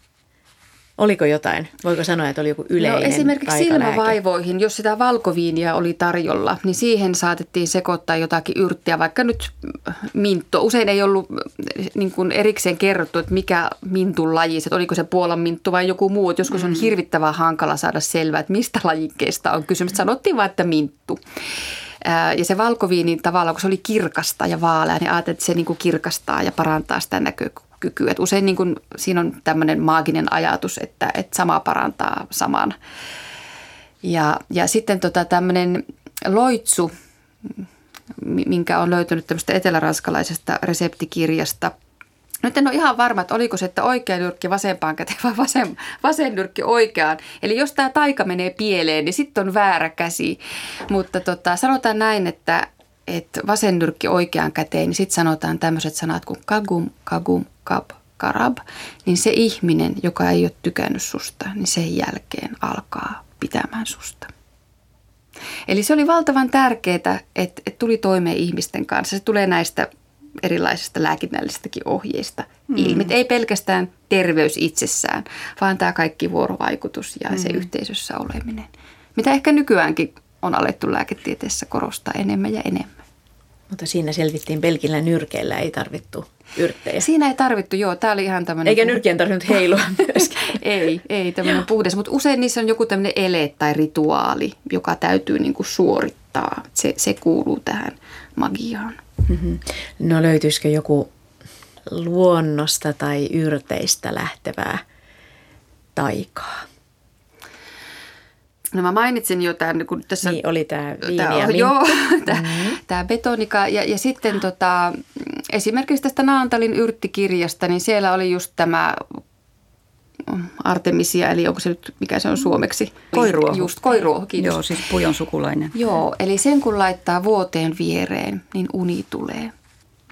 [0.98, 1.68] Oliko jotain?
[1.84, 6.76] Voiko sanoa, että oli joku yleinen No esimerkiksi silmävaivoihin, jos sitä valkoviiniä oli tarjolla, niin
[6.76, 9.52] siihen saatettiin sekoittaa jotakin yrttiä, vaikka nyt
[10.14, 10.64] mintto.
[10.64, 11.28] Usein ei ollut
[11.96, 16.10] niin kuin erikseen kerrottu, että mikä mintun laji, että oliko se Puolan minttu vai joku
[16.10, 16.30] muu.
[16.30, 16.80] Että joskus on mm.
[16.82, 19.94] hirvittävän hankala saada selvää, että mistä lajikkeesta on kysymys.
[19.94, 21.20] Sanottiin vain, että minttu.
[22.38, 25.66] Ja se valkoviini tavallaan, kun se oli kirkasta ja vaalea, niin ajattelin, että se niin
[25.66, 28.12] kuin kirkastaa ja parantaa sitä näkökykyä.
[28.12, 32.74] Et usein niin kuin, siinä on tämmöinen maaginen ajatus, että, että sama parantaa saman.
[34.04, 35.84] Ja, ja sitten tota tämmöinen
[36.26, 36.92] loitsu,
[38.26, 41.72] minkä on löytynyt tämmöistä eteläranskalaisesta reseptikirjasta–
[42.44, 45.78] nyt en ole ihan varma, että oliko se, että oikea nyrkki vasempaan käteen vai vasen,
[46.04, 47.18] vasen nyrkki oikeaan.
[47.44, 50.40] Eli jos tämä taika menee pieleen, niin sitten on väärä käsi.
[50.90, 52.68] Mutta tota, sanotaan näin, että,
[53.08, 58.58] että vasen nyrkki oikeaan käteen, niin sitten sanotaan tämmöiset sanat kuin kagum, kagum, kab, karab.
[59.06, 64.28] Niin se ihminen, joka ei ole tykännyt susta, niin sen jälkeen alkaa pitämään susta.
[65.68, 69.18] Eli se oli valtavan tärkeää, että, että tuli toimeen ihmisten kanssa.
[69.18, 69.88] Se tulee näistä
[70.44, 72.78] erilaisista lääkinnällisistäkin ohjeista mm.
[72.78, 73.06] ilmi.
[73.10, 75.24] Ei pelkästään terveys itsessään,
[75.62, 77.38] vaan tämä kaikki vuorovaikutus ja mm.
[77.38, 78.66] se yhteisössä oleminen.
[79.16, 83.04] Mitä ehkä nykyäänkin on alettu lääketieteessä korostaa enemmän ja enemmän.
[83.70, 86.26] Mutta siinä selvittiin pelkillä nyrkeillä, ei tarvittu
[86.58, 87.02] yrttejä.
[87.02, 87.96] Siinä ei tarvittu, joo.
[87.96, 88.70] Tämä oli ihan tämmöinen...
[88.70, 90.60] Eikä nyrkien tarvinnut heilua myöskään.
[90.62, 91.96] ei, ei tämmöinen puhdas.
[91.96, 96.64] Mutta usein niissä on joku tämmöinen ele tai rituaali, joka täytyy niin kuin suorittaa.
[96.74, 97.96] Se, se kuuluu tähän
[98.36, 98.94] magiaan.
[99.30, 99.60] Mm-hmm.
[100.00, 101.12] No löytyisikö joku
[101.92, 104.78] luonnosta tai yrteistä lähtevää
[105.96, 106.64] taikaa?
[108.74, 110.32] No mä mainitsin jo tämän, kun tässä...
[110.32, 111.88] Niin, oli tämä viini tämä, ja Joo,
[112.26, 113.08] tämä, mm-hmm.
[113.08, 113.68] betonika.
[113.68, 114.94] Ja, ja sitten tota,
[115.52, 118.96] esimerkiksi tästä Naantalin yrttikirjasta, niin siellä oli just tämä
[120.64, 122.94] Artemisia, eli onko se nyt, mikä se on suomeksi?
[123.16, 123.58] Koiruoho.
[123.58, 124.54] Just koiruoho, kiitos.
[124.54, 125.72] Joo, siis pujon sukulainen.
[125.76, 129.52] Joo, eli sen kun laittaa vuoteen viereen, niin uni tulee.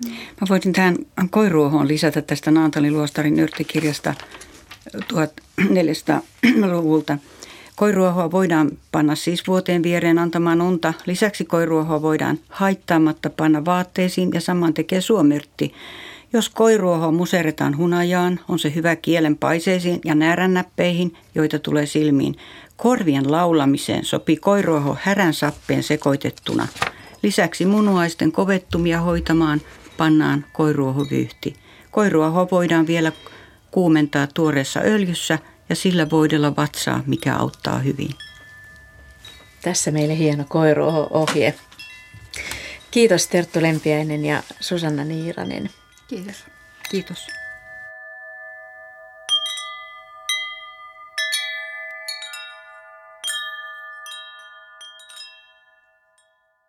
[0.09, 0.95] Mä voisin tähän
[1.29, 4.13] koiruohoon lisätä tästä Naantalin luostarin yrttikirjasta
[5.13, 7.17] 1400-luvulta.
[7.75, 10.93] Koiruohoa voidaan panna siis vuoteen viereen antamaan unta.
[11.05, 15.73] Lisäksi koiruohoa voidaan haittaamatta panna vaatteisiin ja saman tekee suomyrtti.
[16.33, 22.35] Jos koiruoho museretaan hunajaan, on se hyvä kielen paiseisiin ja näärännäppeihin, joita tulee silmiin.
[22.77, 26.67] Korvien laulamiseen sopii koiruoho härän sappeen sekoitettuna.
[27.23, 29.61] Lisäksi munuaisten kovettumia hoitamaan
[29.97, 31.55] pannaan koiruohovyyhti.
[31.91, 33.11] Koiruoho voidaan vielä
[33.71, 38.09] kuumentaa tuoreessa öljyssä ja sillä voidella vatsaa, mikä auttaa hyvin.
[39.61, 41.53] Tässä meille hieno koiruoho-ohje.
[42.91, 45.69] Kiitos Terttu Lempiäinen ja Susanna Niiranen.
[46.11, 46.43] Kiitos.
[46.89, 47.27] Kiitos.